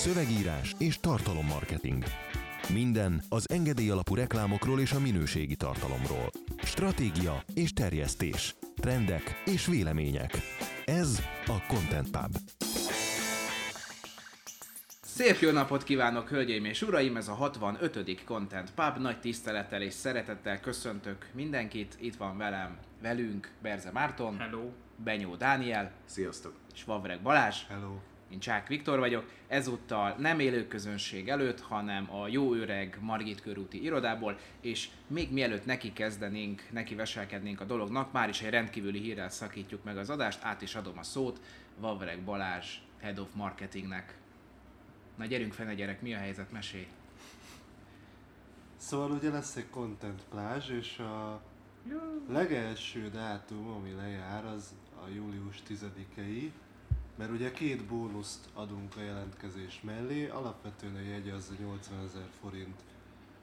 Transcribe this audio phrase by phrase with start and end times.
[0.00, 2.04] szövegírás és tartalommarketing.
[2.72, 6.30] Minden az engedély alapú reklámokról és a minőségi tartalomról.
[6.62, 8.54] Stratégia és terjesztés.
[8.76, 10.38] Trendek és vélemények.
[10.84, 12.36] Ez a Content Pub.
[15.02, 17.16] Szép jó napot kívánok, hölgyeim és uraim!
[17.16, 18.24] Ez a 65.
[18.24, 19.02] Content Pub.
[19.02, 21.96] Nagy tisztelettel és szeretettel köszöntök mindenkit.
[22.00, 24.70] Itt van velem, velünk Berze Márton, Hello.
[24.96, 26.54] Benyó Dániel Sziasztok!
[26.74, 27.56] és Vavreg Balázs.
[27.68, 28.09] Hello!
[28.30, 29.30] Én Csák Viktor vagyok.
[29.48, 35.64] Ezúttal nem élő közönség előtt, hanem a jó öreg Margit körúti irodából, és még mielőtt
[35.64, 40.44] neki kezdenénk, neki veselkednénk a dolognak, már is egy rendkívüli hírrel szakítjuk meg az adást,
[40.44, 41.40] át is adom a szót
[41.78, 44.18] Vavreg Balázs, Head of Marketingnek.
[45.16, 46.86] Na gyerünk fel, gyerek, mi a helyzet, mesélj!
[48.76, 51.42] Szóval ugye lesz egy content plázs, és a
[52.28, 54.74] legelső dátum, ami lejár, az
[55.04, 56.50] a július 10-i,
[57.20, 62.80] mert ugye két bónuszt adunk a jelentkezés mellé, alapvetően a jegy az 80 ezer forint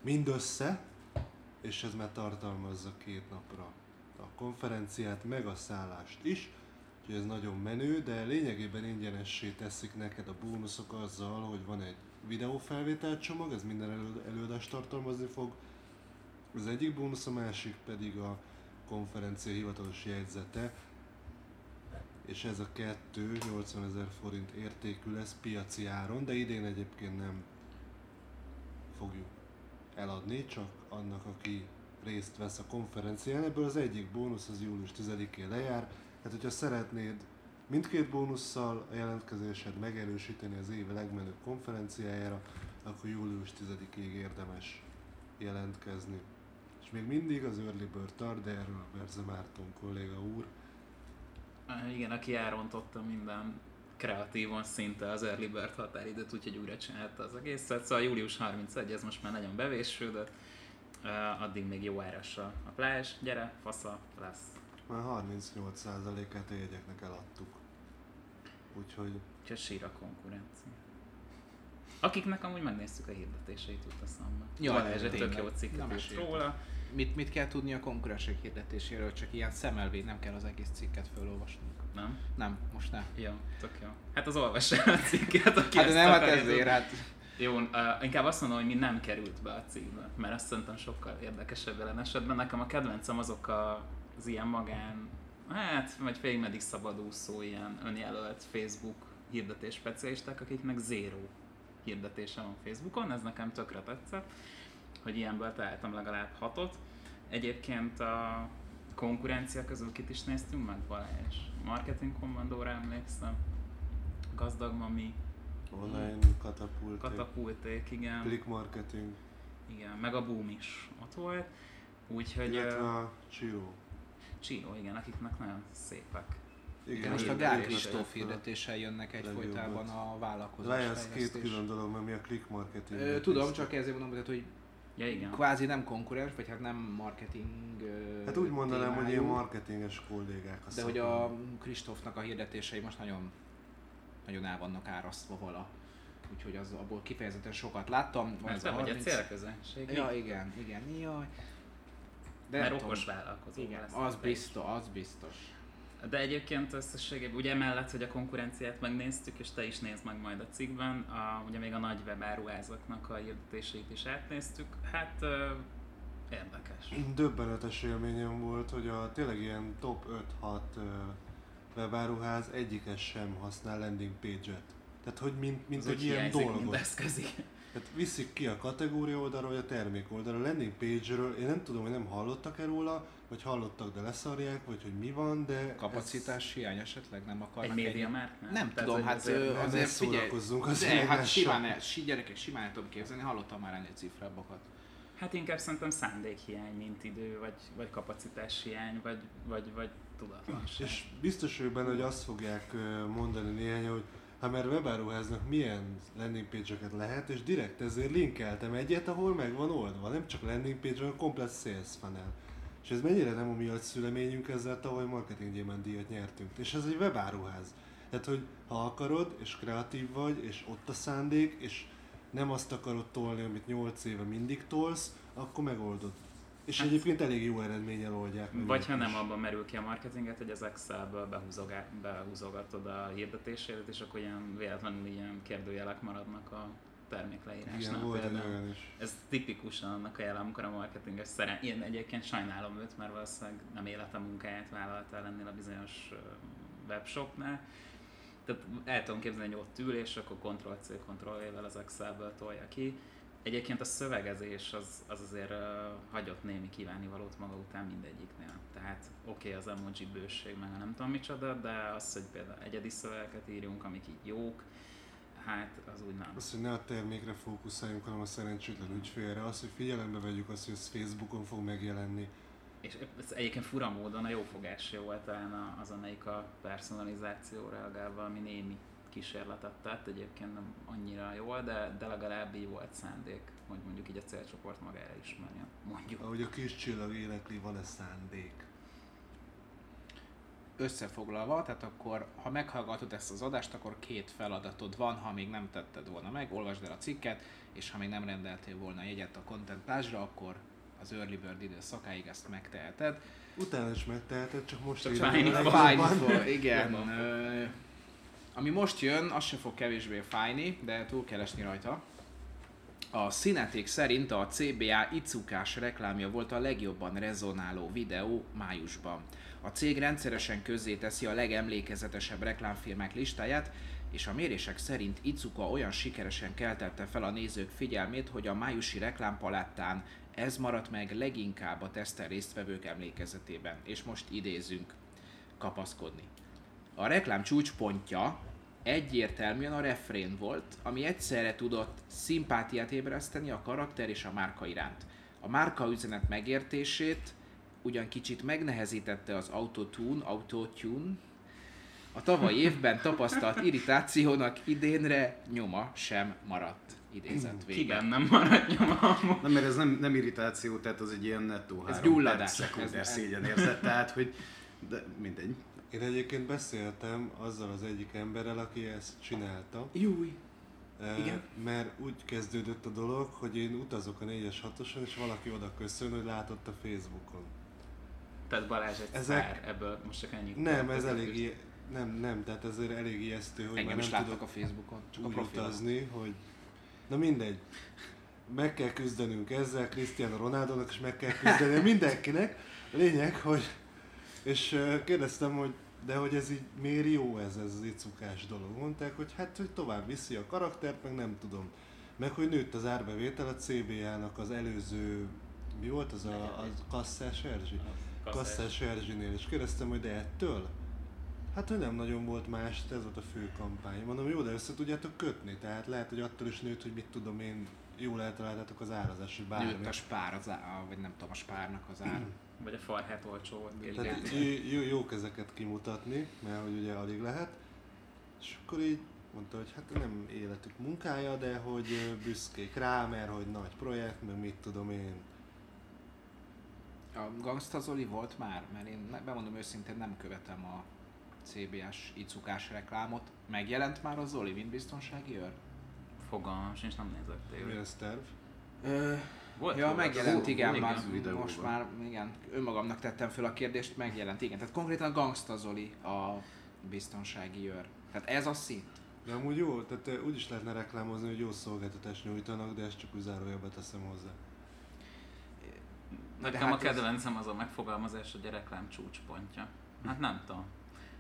[0.02, 0.80] mindössze,
[1.62, 3.72] és ez már tartalmazza két napra
[4.20, 6.50] a konferenciát, meg a szállást is,
[7.02, 11.96] úgyhogy ez nagyon menő, de lényegében ingyenessé teszik neked a bónuszok azzal, hogy van egy
[12.28, 15.52] videófelvételcsomag, ez minden elő, előadást tartalmazni fog,
[16.56, 18.38] az egyik bónusz, a másik pedig a
[18.88, 20.74] konferencia hivatalos jegyzete,
[22.28, 27.44] és ez a kettő 80 ezer forint értékű lesz piaci áron, de idén egyébként nem
[28.98, 29.28] fogjuk
[29.96, 31.66] eladni, csak annak, aki
[32.04, 33.44] részt vesz a konferencián.
[33.44, 35.88] Ebből az egyik bónusz az július 10-én lejár,
[36.22, 37.16] tehát hogyha szeretnéd
[37.68, 42.42] mindkét bónusszal a jelentkezésed megerősíteni az év legmenőbb konferenciájára,
[42.84, 44.84] akkor július 10-ig érdemes
[45.38, 46.20] jelentkezni.
[46.84, 50.46] És még mindig az Early Bird tart, de erről Berze Márton kolléga úr
[51.94, 53.60] igen, aki elrontotta minden
[53.98, 57.86] kreatívan szinte az Early Bird határidőt, úgyhogy újra csinálta az egészet.
[57.86, 60.32] Szóval július 31, ez most már nagyon bevésődött.
[61.04, 63.10] Uh, addig még jó áras a a plázs.
[63.20, 64.42] Gyere, fasza, lesz.
[64.88, 67.48] már 38%-át a jegyeknek eladtuk.
[68.74, 70.72] Úgyhogy Úgyhogy sír a konkurencia.
[72.00, 74.46] Akiknek amúgy megnéztük a hirdetéseit, úgy teszem be.
[74.60, 75.50] Jaj, Balázs egy tök jó
[75.88, 76.26] mesélj.
[76.26, 76.56] róla.
[76.94, 79.14] Mit, mit kell tudni a konkurensek hirdetéséről?
[79.14, 81.72] Csak ilyen szemelvéd, nem kell az egész cikket felolvasnunk.
[81.96, 82.18] Nem?
[82.36, 83.04] Nem, most nem.
[83.16, 83.88] Jó, tök jó.
[84.14, 86.92] Hát az olvassa a cikket, aki Hát nem, hát ezért, hát
[87.38, 87.68] Jó, uh,
[88.02, 91.78] inkább azt mondom, hogy mi nem került be a cikkbe, mert azt szerintem sokkal érdekesebb
[91.78, 92.36] jelen esetben.
[92.36, 93.86] Nekem a kedvencem azok a,
[94.18, 95.10] az ilyen magán,
[95.50, 98.96] hát, vagy félig meddig szabadúszó ilyen önjelölt Facebook
[99.32, 101.28] hirdetés specialisták, akiknek zéró
[101.84, 104.26] hirdetése van Facebookon, ez nekem tökre tetszett,
[105.08, 106.78] hogy ilyenből találtam legalább hatot.
[107.30, 108.48] Egyébként a
[108.96, 111.36] konkurencia közül kit is néztünk meg, Balázs?
[111.66, 113.36] Marketing kommandóra emlékszem,
[114.36, 115.14] Gazdag Mami,
[115.72, 118.22] online katapult, Katapulték, igen.
[118.22, 119.14] click marketing,
[119.68, 121.48] Igen, meg a Boom is ott volt.
[122.08, 123.74] Úgyhogy illetve a Csiró.
[124.40, 126.26] Csíró, igen, akiknek nagyon szépek.
[126.84, 128.28] Igen, most a igen, Gál igen, Kristóf igen.
[128.28, 133.00] hirdetéssel jönnek egyfolytában a vállalkozás ez két külön dolog, mert mi a click marketing.
[133.00, 134.44] Ö, Tudom, csak ezért mondom, hogy
[134.98, 135.32] Ja, igen.
[135.32, 137.48] kvázi nem konkurens, vagy hát nem marketing
[138.26, 140.62] Hát úgy mondanám, hogy ilyen témájú, marketinges kollégák.
[140.76, 143.32] De hogy a Kristófnak a hirdetései most nagyon,
[144.26, 145.68] nagyon el vannak árasztva vala.
[146.34, 148.38] Úgyhogy az, abból kifejezetten sokat láttam.
[148.46, 149.92] Ez be a vagy a 30 célközönség.
[149.92, 151.28] Ja, igen, igen, jaj.
[152.50, 155.36] De Mert okos vállalkozó Igen, az te biztos, az biztos.
[156.10, 160.40] De egyébként összességében, ugye emellett, hogy a konkurenciát megnéztük, és te is nézd meg majd
[160.40, 164.66] a cikkben, a, ugye még a nagy webáruházaknak a hirdetéseit is átnéztük.
[164.92, 165.50] Hát ö,
[166.32, 167.14] érdekes.
[167.16, 170.06] Döbbenetes élményem volt, hogy a tényleg ilyen top
[170.42, 170.82] 5-6 ö,
[171.76, 174.76] webáruház egyikes sem használ landing page-et.
[175.04, 176.72] Tehát, hogy mint, mint Ez egy ilyen dolgot.
[177.72, 180.42] Tehát viszik ki a kategória oldalról, vagy a termék oldalról.
[180.42, 184.82] A landing page-ről én nem tudom, hogy nem hallottak-e róla, vagy hallottak, de leszarják, vagy
[184.82, 185.76] hogy mi van, de...
[185.76, 188.32] Kapacitás hiány esetleg nem akarnak Egy média már?
[188.42, 191.80] Nem Tehát, tudom, hogy hát azért- nem azért figyelj, szórakozzunk az de, hát simán, el,
[191.80, 194.60] si, gyerekek, simán el tudom képzelni, hallottam már ennél cifrábbakat.
[195.16, 199.18] Hát inkább szerintem szándékhiány, mint idő, vagy, vagy kapacitáshiány, vagy,
[199.48, 200.88] vagy, vagy tudatlanság.
[200.88, 202.74] És biztos vagyok benne, hogy azt fogják
[203.08, 204.04] mondani néhány, hogy
[204.40, 209.72] ha már webáruháznak milyen landing page-eket lehet, és direkt ezért linkeltem egyet, ahol meg van
[209.72, 210.10] oldva.
[210.10, 212.34] Nem csak landing page, hanem komplet sales funnel.
[212.88, 216.50] És ez mennyire nem a mi szüleményünk, ezzel tavaly marketing gyémánt díjat nyertünk.
[216.58, 217.74] És ez egy webáruház.
[218.10, 221.86] Tehát, hogy ha akarod, és kreatív vagy, és ott a szándék, és
[222.30, 226.12] nem azt akarod tolni, amit 8 éve mindig tolsz, akkor megoldod.
[226.66, 228.54] És egyébként elég jó eredménnyel oldják.
[228.54, 231.30] meg Vagy ha nem abban merül ki a marketinget, hogy az Excelből
[232.02, 236.70] behúzogatod a hirdetésédet, és akkor ilyen véletlenül ilyen kérdőjelek maradnak a
[237.10, 237.80] termékleírásnál.
[237.80, 238.50] Igen, volt például.
[238.50, 238.96] olyan is.
[238.98, 241.58] Ez tipikusan annak a jele, amikor a marketinges szeren...
[241.62, 246.12] Én egyébként sajnálom őt, mert valószínűleg nem élete munkáját vállalta el ennél a bizonyos
[246.88, 247.60] webshopnál.
[248.46, 252.98] Tehát el tudom képzelni, hogy ott ül, és akkor Ctrl-C, Ctrl-V-vel az Excelből tolja ki.
[253.44, 255.58] Egyébként a szövegezés az, az azért uh,
[256.12, 258.54] hagyott némi kívánivalót maga után mindegyiknél.
[258.74, 262.90] Tehát oké, okay, az emoji bőség, meg nem tudom micsoda, de az, hogy például egyedi
[262.90, 264.64] szövegeket írjunk, amik így jók,
[265.48, 266.32] hát az úgy nem.
[266.36, 269.46] Az, hogy ne a termékre fókuszáljunk, hanem a szerencsétlen ügyfélre.
[269.46, 272.30] Az, hogy figyelembe vegyük azt, hogy ez Facebookon fog megjelenni.
[272.82, 274.46] És ez egyébként fura módon a jó
[275.04, 278.78] volt talán az, amelyik a personalizációra reagál valami némi
[279.10, 284.18] kísérletet tett, egyébként nem annyira jól, de, de legalább így volt szándék, hogy mondjuk így
[284.18, 286.22] a célcsoport magára ismerjen, mondjuk.
[286.22, 288.67] Ahogy a kis csillag énekli, van-e szándék?
[290.78, 295.70] Összefoglalva, tehát akkor, ha meghallgatod ezt az adást, akkor két feladatod van, ha még nem
[295.72, 297.42] tetted volna meg, olvasd el a cikket,
[297.74, 300.56] és ha még nem rendeltél volna jegyet a Content Page-ra, akkor
[301.02, 303.20] az Early Bird időszakáig ezt megteheted.
[303.56, 306.94] Utána is megteheted, csak most Csak írjuk fájni igen.
[306.94, 307.64] Ö,
[308.54, 312.02] ami most jön, az se fog kevésbé fájni, de túl kell esni rajta.
[313.18, 319.22] A Cinetic szerint a CBA icukás reklámja volt a legjobban rezonáló videó májusban.
[319.62, 323.72] A cég rendszeresen közzéteszi a legemlékezetesebb reklámfilmek listáját,
[324.12, 329.00] és a mérések szerint Icuka olyan sikeresen keltette fel a nézők figyelmét, hogy a májusi
[329.00, 330.04] reklámpalettán
[330.36, 333.76] ez maradt meg leginkább a tesztel résztvevők emlékezetében.
[333.84, 334.94] És most idézünk
[335.58, 336.24] kapaszkodni.
[336.96, 338.40] A reklám csúcspontja
[338.84, 345.06] egyértelműen a refrén volt, ami egyszerre tudott szimpátiát ébreszteni a karakter és a márka iránt.
[345.40, 347.34] A márka üzenet megértését
[347.82, 351.12] ugyan kicsit megnehezítette az autotune, autotune,
[352.14, 356.92] a tavalyi évben tapasztalt irritációnak idénre nyoma sem maradt.
[357.12, 357.80] Idézet vége.
[357.82, 361.86] Kiben nem marad nyoma Nem, mert ez nem, nem irritáció, tehát az egy ilyen nettó
[361.88, 362.38] Ez három gyulladás.
[362.38, 364.34] perc, szekunder Ez- szégyenérzet, tehát hogy
[364.90, 365.56] de mindegy.
[365.90, 369.88] Én egyébként beszéltem azzal az egyik emberrel, aki ezt csinálta.
[369.94, 370.36] Júj!
[371.02, 371.42] Eh, Igen.
[371.64, 376.12] Mert úgy kezdődött a dolog, hogy én utazok a 4-es 6 és valaki oda köszön,
[376.12, 377.42] hogy látott a Facebookon.
[378.48, 380.56] Tehát Balázs egy Ezek- szár, ebből most csak ennyit.
[380.56, 381.56] Nem, ez elég i-
[381.92, 385.24] nem, nem, tehát ez elég ijesztő, hogy Engem már is nem tudok a Facebookon, csak
[385.24, 385.66] a úgy profilon.
[385.66, 386.34] utazni, hogy...
[387.08, 387.60] Na mindegy.
[388.56, 392.58] Meg kell küzdenünk ezzel, Cristiano Ronaldo-nak is meg kell küzdeni, mindenkinek.
[392.94, 393.64] A lényeg, hogy...
[394.48, 395.74] És kérdeztem, hogy
[396.06, 398.78] de hogy ez így miért jó ez, ez az icukás dolog.
[398.78, 401.70] Mondták, hogy hát, hogy tovább viszi a karaktert, meg nem tudom.
[402.16, 405.28] Meg hogy nőtt az árbevétel a CBA-nak az előző,
[405.82, 407.80] mi volt az a, a kasszás Erzsi?
[408.24, 410.68] Kasszás Erzsinél, és kérdeztem, hogy de ettől?
[411.56, 414.04] Hát, hogy nem nagyon volt más, ez volt a fő kampány.
[414.06, 417.40] Mondom, jó, de össze tudjátok kötni, tehát lehet, hogy attól is nőtt, hogy mit tudom
[417.40, 417.68] én,
[417.98, 419.72] jól eltaláltátok az árazás, vagy bármi.
[419.72, 422.26] Nőtt a spár, az á, vagy nem tudom, a spárnak az ár.
[422.64, 423.96] Vagy a farhát olcsó volt.
[423.96, 427.50] Tehát jó, jó, jók ezeket kimutatni, mert hogy ugye alig lehet.
[428.42, 429.00] És akkor így
[429.34, 434.40] mondta, hogy hát nem életük munkája, de hogy büszkék rá, mert hogy nagy projekt, meg
[434.40, 435.14] mit tudom én.
[437.16, 438.64] A Gangsta Zoli volt már?
[438.74, 440.84] Mert én bemondom őszintén nem követem a
[441.44, 443.32] CBS icukás reklámot.
[443.46, 445.52] Megjelent már a Zoli, mint biztonsági őr?
[446.30, 447.78] Fogalmam sincs, nem nézek Mi tévét.
[447.78, 448.20] ez terv?
[448.84, 449.16] Ö,
[449.58, 450.82] Volt ja, megjelent, szó, igen, igen.
[451.24, 454.58] már, most már, igen, önmagamnak tettem föl a kérdést, megjelent, igen.
[454.58, 456.32] Tehát konkrétan Gangsta Zoli a
[456.90, 457.86] biztonsági őr.
[458.12, 458.90] Tehát ez a szint.
[459.26, 463.10] De amúgy jó, tehát úgy is lehetne reklámozni, hogy jó szolgáltatást nyújtanak, de ezt csak
[463.16, 464.30] úgy zárójelbe teszem hozzá.
[466.42, 469.68] Nekem hát a ez- kedvencem az a megfogalmazás, hogy a reklám csúcspontja.
[470.06, 470.66] Hát nem tudom.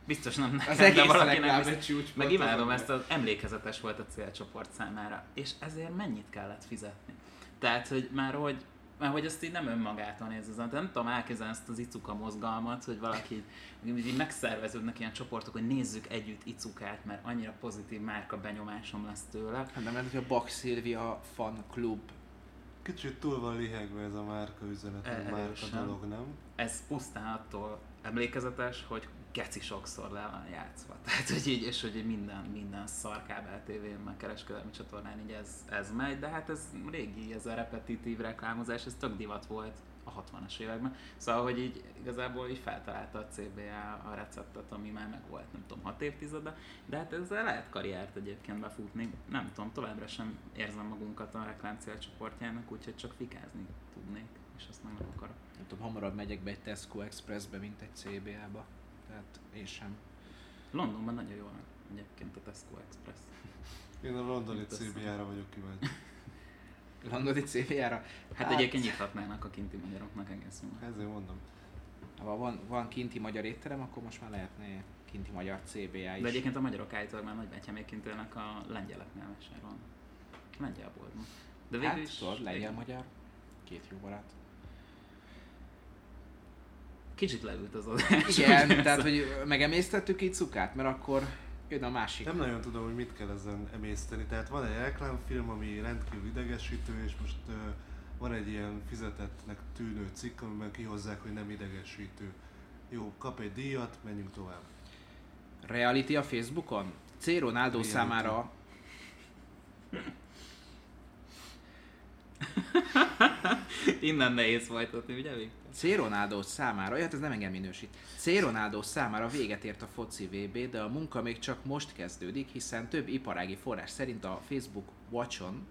[0.05, 3.99] Biztos nem nekem, Az de valakinek reklám biztos- Meg imádom a- ezt, az emlékezetes volt
[3.99, 5.23] a célcsoport számára.
[5.33, 7.13] És ezért mennyit kellett fizetni?
[7.59, 8.65] Tehát, hogy már hogy
[8.99, 12.83] már hogy ezt így nem önmagától néz az, nem tudom elképzelni ezt az icuka mozgalmat,
[12.83, 13.43] hogy valaki
[13.83, 19.23] így, így megszerveződnek ilyen csoportok, hogy nézzük együtt icukát, mert annyira pozitív márka benyomásom lesz
[19.31, 19.57] tőle.
[19.57, 21.99] Hát nem lehet, hogy a Bak Szilvia fan klub.
[22.81, 26.25] Kicsit túl van lihegve ez a márka üzenet, meg márka dolog, nem?
[26.55, 30.95] ez pusztán attól emlékezetes, hogy geci sokszor le van játszva.
[31.05, 35.65] Tehát, hogy így, és hogy minden, minden szar kábel tévén, meg kereskedelmi csatornán így ez,
[35.69, 39.75] ez megy, de hát ez régi, ez a repetitív reklámozás, ez tök divat volt
[40.07, 40.95] a 60-as években.
[41.17, 45.63] Szóval, hogy így igazából így feltalálta a CBA a receptet, ami már meg volt, nem
[45.67, 49.13] tudom, 6 évtizede, de hát ezzel lehet karriert egyébként befutni.
[49.29, 54.29] Nem tudom, továbbra sem érzem magunkat a reklám célcsoportjának, úgyhogy csak fikázni tudnék.
[54.57, 55.35] és azt nem akarok.
[55.55, 58.65] Nem tudom, hamarabb megyek be egy Tesco Expressbe, mint egy CBA-ba.
[59.17, 59.97] Tehát én sem.
[60.71, 61.49] Londonban nagyon jó
[61.91, 63.19] egyébként a Tesco Express.
[64.03, 64.65] Én a londoni.
[64.65, 65.87] CBA-ra vagyok kíváncsi.
[67.11, 68.03] Londoni CBA-ra?
[68.33, 70.87] Hát, egyébként nyithatnának a kinti magyaroknak egész jó.
[70.87, 71.39] Ezért mondom.
[72.17, 76.21] Ha van, van kinti magyar étterem, akkor most már lehetne kinti magyar CBA is.
[76.21, 79.79] De egyébként a magyarok állítólag már nagybátyáméként élnek a lengyeleknél vásárolni.
[80.59, 81.25] Lengyel boltban.
[81.69, 82.17] De végül hát, is...
[82.17, 83.03] tudod, lengyel-magyar,
[83.63, 84.31] két jó barát.
[87.17, 88.37] Kicsit leült az adás.
[88.37, 91.27] Igen, tehát hogy megemésztettük így cukát, mert akkor
[91.69, 92.25] jön a másik.
[92.25, 94.25] Nem nagyon tudom, hogy mit kell ezen emészteni.
[94.29, 97.53] Tehát van egy reklámfilm, ami rendkívül idegesítő, és most uh,
[98.17, 102.31] van egy ilyen fizetettnek tűnő cikk, amiben kihozzák, hogy nem idegesítő.
[102.89, 104.61] Jó, kap egy díjat, menjünk tovább.
[105.67, 106.93] Reality a Facebookon?
[107.17, 107.25] C.
[107.25, 107.91] Ronaldo Reality.
[107.91, 108.51] számára
[113.99, 115.71] Innen nehéz folytatni, ugye Viktor?
[115.73, 115.95] C.
[115.95, 117.89] Ronaldo számára, hát ez nem engem minősít.
[118.17, 118.39] C.
[118.39, 122.89] Ronaldo számára véget ért a foci VB, de a munka még csak most kezdődik, hiszen
[122.89, 125.67] több iparági forrás szerint a Facebook Watch-on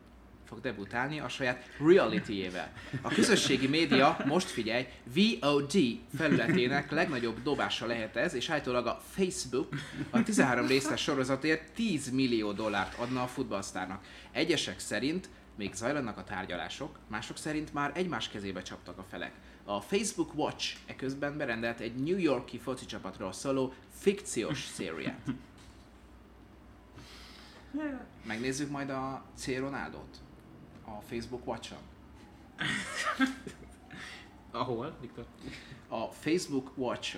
[0.46, 2.72] fog debutálni a saját reality-ével.
[3.02, 5.72] A közösségi média, most figyelj, VOD
[6.16, 9.68] felületének legnagyobb dobása lehet ez, és állítólag a Facebook
[10.10, 14.04] a 13 részes sorozatért 10 millió dollárt adna a futballsztárnak.
[14.32, 19.32] Egyesek szerint még zajlanak a tárgyalások, mások szerint már egymás kezébe csaptak a felek.
[19.64, 25.20] A Facebook Watch eközben berendelt egy New Yorki foci csapatról szóló fikciós szériát.
[28.26, 29.46] Megnézzük majd a C.
[29.46, 30.20] Ronaldot
[30.84, 31.78] a Facebook Watch-on.
[34.50, 35.26] Ahol, Viktor?
[35.88, 37.16] A Facebook Watch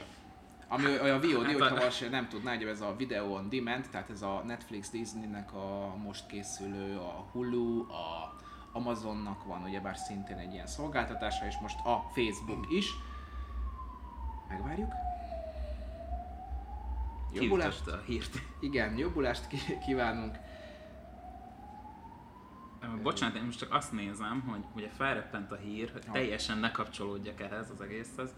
[0.69, 4.11] ami olyan VOD, Hát hogyha valaki nem tudná, hogy ez a Video on Demand, tehát
[4.11, 8.37] ez a Netflix Disneynek a most készülő, a Hulu, a
[8.73, 12.91] Amazonnak van ugyebár szintén egy ilyen szolgáltatása, és most a Facebook is.
[14.49, 14.93] Megvárjuk.
[17.33, 18.39] Jobbulást, a hírt.
[18.61, 19.47] igen, jobbulást
[19.87, 20.37] kívánunk.
[23.03, 27.41] Bocsánat, én most csak azt nézem, hogy ugye felreppent a hír, hogy teljesen ne kapcsolódjak
[27.41, 28.35] ehhez az egészhez,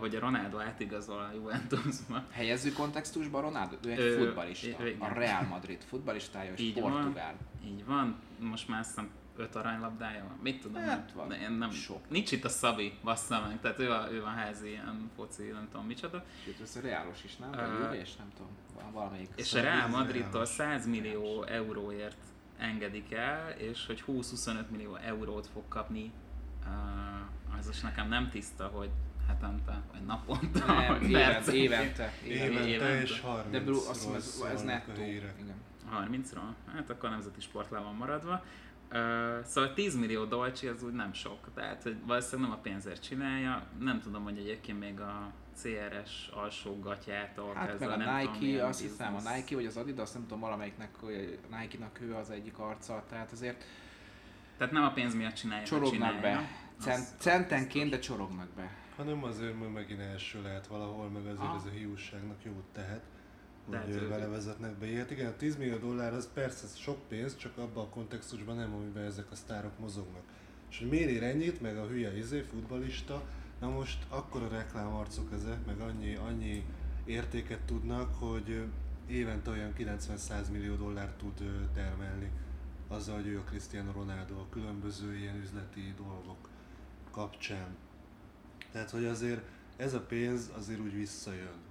[0.00, 2.22] hogy a Ronaldo átigazol a Juventusba.
[2.30, 5.00] Helyezzük kontextusba Ronaldo, ő egy Ö, futbalista, igen.
[5.00, 7.34] a Real Madrid futballistája és Így portugál.
[7.62, 9.00] van, így van, most már azt
[9.36, 10.38] öt aránylabdája van.
[10.42, 11.28] Mit tudom, Hát van.
[11.28, 12.10] de én nem, Sok.
[12.10, 15.68] nincs itt a Szabi, bassza meg, tehát ő a, ő a házi ilyen foci, nem
[15.70, 16.24] tudom micsoda.
[16.44, 17.50] Sőt, ez a Reálos is, nem?
[17.50, 19.28] Vagy Juve, és nem tudom, val- valamelyik.
[19.36, 20.48] És a Real Madridtól Reálos.
[20.48, 22.16] 100 millió euróért
[22.58, 26.12] engedik el, és hogy 20-25 millió eurót fog kapni.
[26.66, 28.90] Uh, az is nekem nem tiszta, hogy
[29.26, 32.44] hetente, vagy naponta, Nem, vagy évente, évente, évente.
[32.44, 33.02] Évente, évente.
[33.02, 35.02] és 30 De Bru, azt hiszem, ez, ez nettó.
[35.02, 35.54] Igen.
[35.92, 36.40] 30-ra?
[36.74, 38.44] Hát akkor nemzeti sportlá van maradva.
[38.92, 43.02] Uh, szóval 10 millió dolcsi az úgy nem sok, tehát hogy valószínűleg nem a pénzért
[43.02, 48.18] csinálja, nem tudom, hogy egyébként még a CRS alsó gatyától Hát kezdve meg a nem
[48.20, 49.34] tudom, Nike, milyen azt hiszem a.
[49.34, 53.32] Nike vagy az Adidas, nem tudom valamelyiknek, hogy a Nike-nak ő az egyik arca, tehát
[53.32, 53.64] azért
[54.56, 56.20] Tehát nem a pénz miatt csinálja, csorognak csinálja.
[56.20, 56.48] be.
[56.80, 58.70] Cent, centenként, de csorognak be.
[58.96, 61.56] Hanem azért, mert megint első lehet valahol, meg azért Aha.
[61.56, 63.02] ez a hiúságnak jót tehet,
[63.66, 65.10] hogy hát vele vezetnek be ilyet.
[65.10, 69.04] Igen, a 10 millió dollár az persze sok pénz, csak abban a kontextusban nem, amiben
[69.04, 70.22] ezek a sztárok mozognak.
[70.70, 73.22] És hogy miért ér ennyit, meg a hülye izé, futbalista,
[73.60, 76.64] na most akkora reklámarcok ezek, meg annyi, annyi
[77.04, 78.64] értéket tudnak, hogy
[79.06, 82.30] évente olyan 90-100 millió dollárt tud termelni
[82.88, 86.48] azzal, hogy ő a Cristiano Ronaldo a különböző ilyen üzleti dolgok
[87.10, 87.76] kapcsán.
[88.74, 89.40] Tehát, hogy azért
[89.76, 91.62] ez a pénz azért úgy visszajön.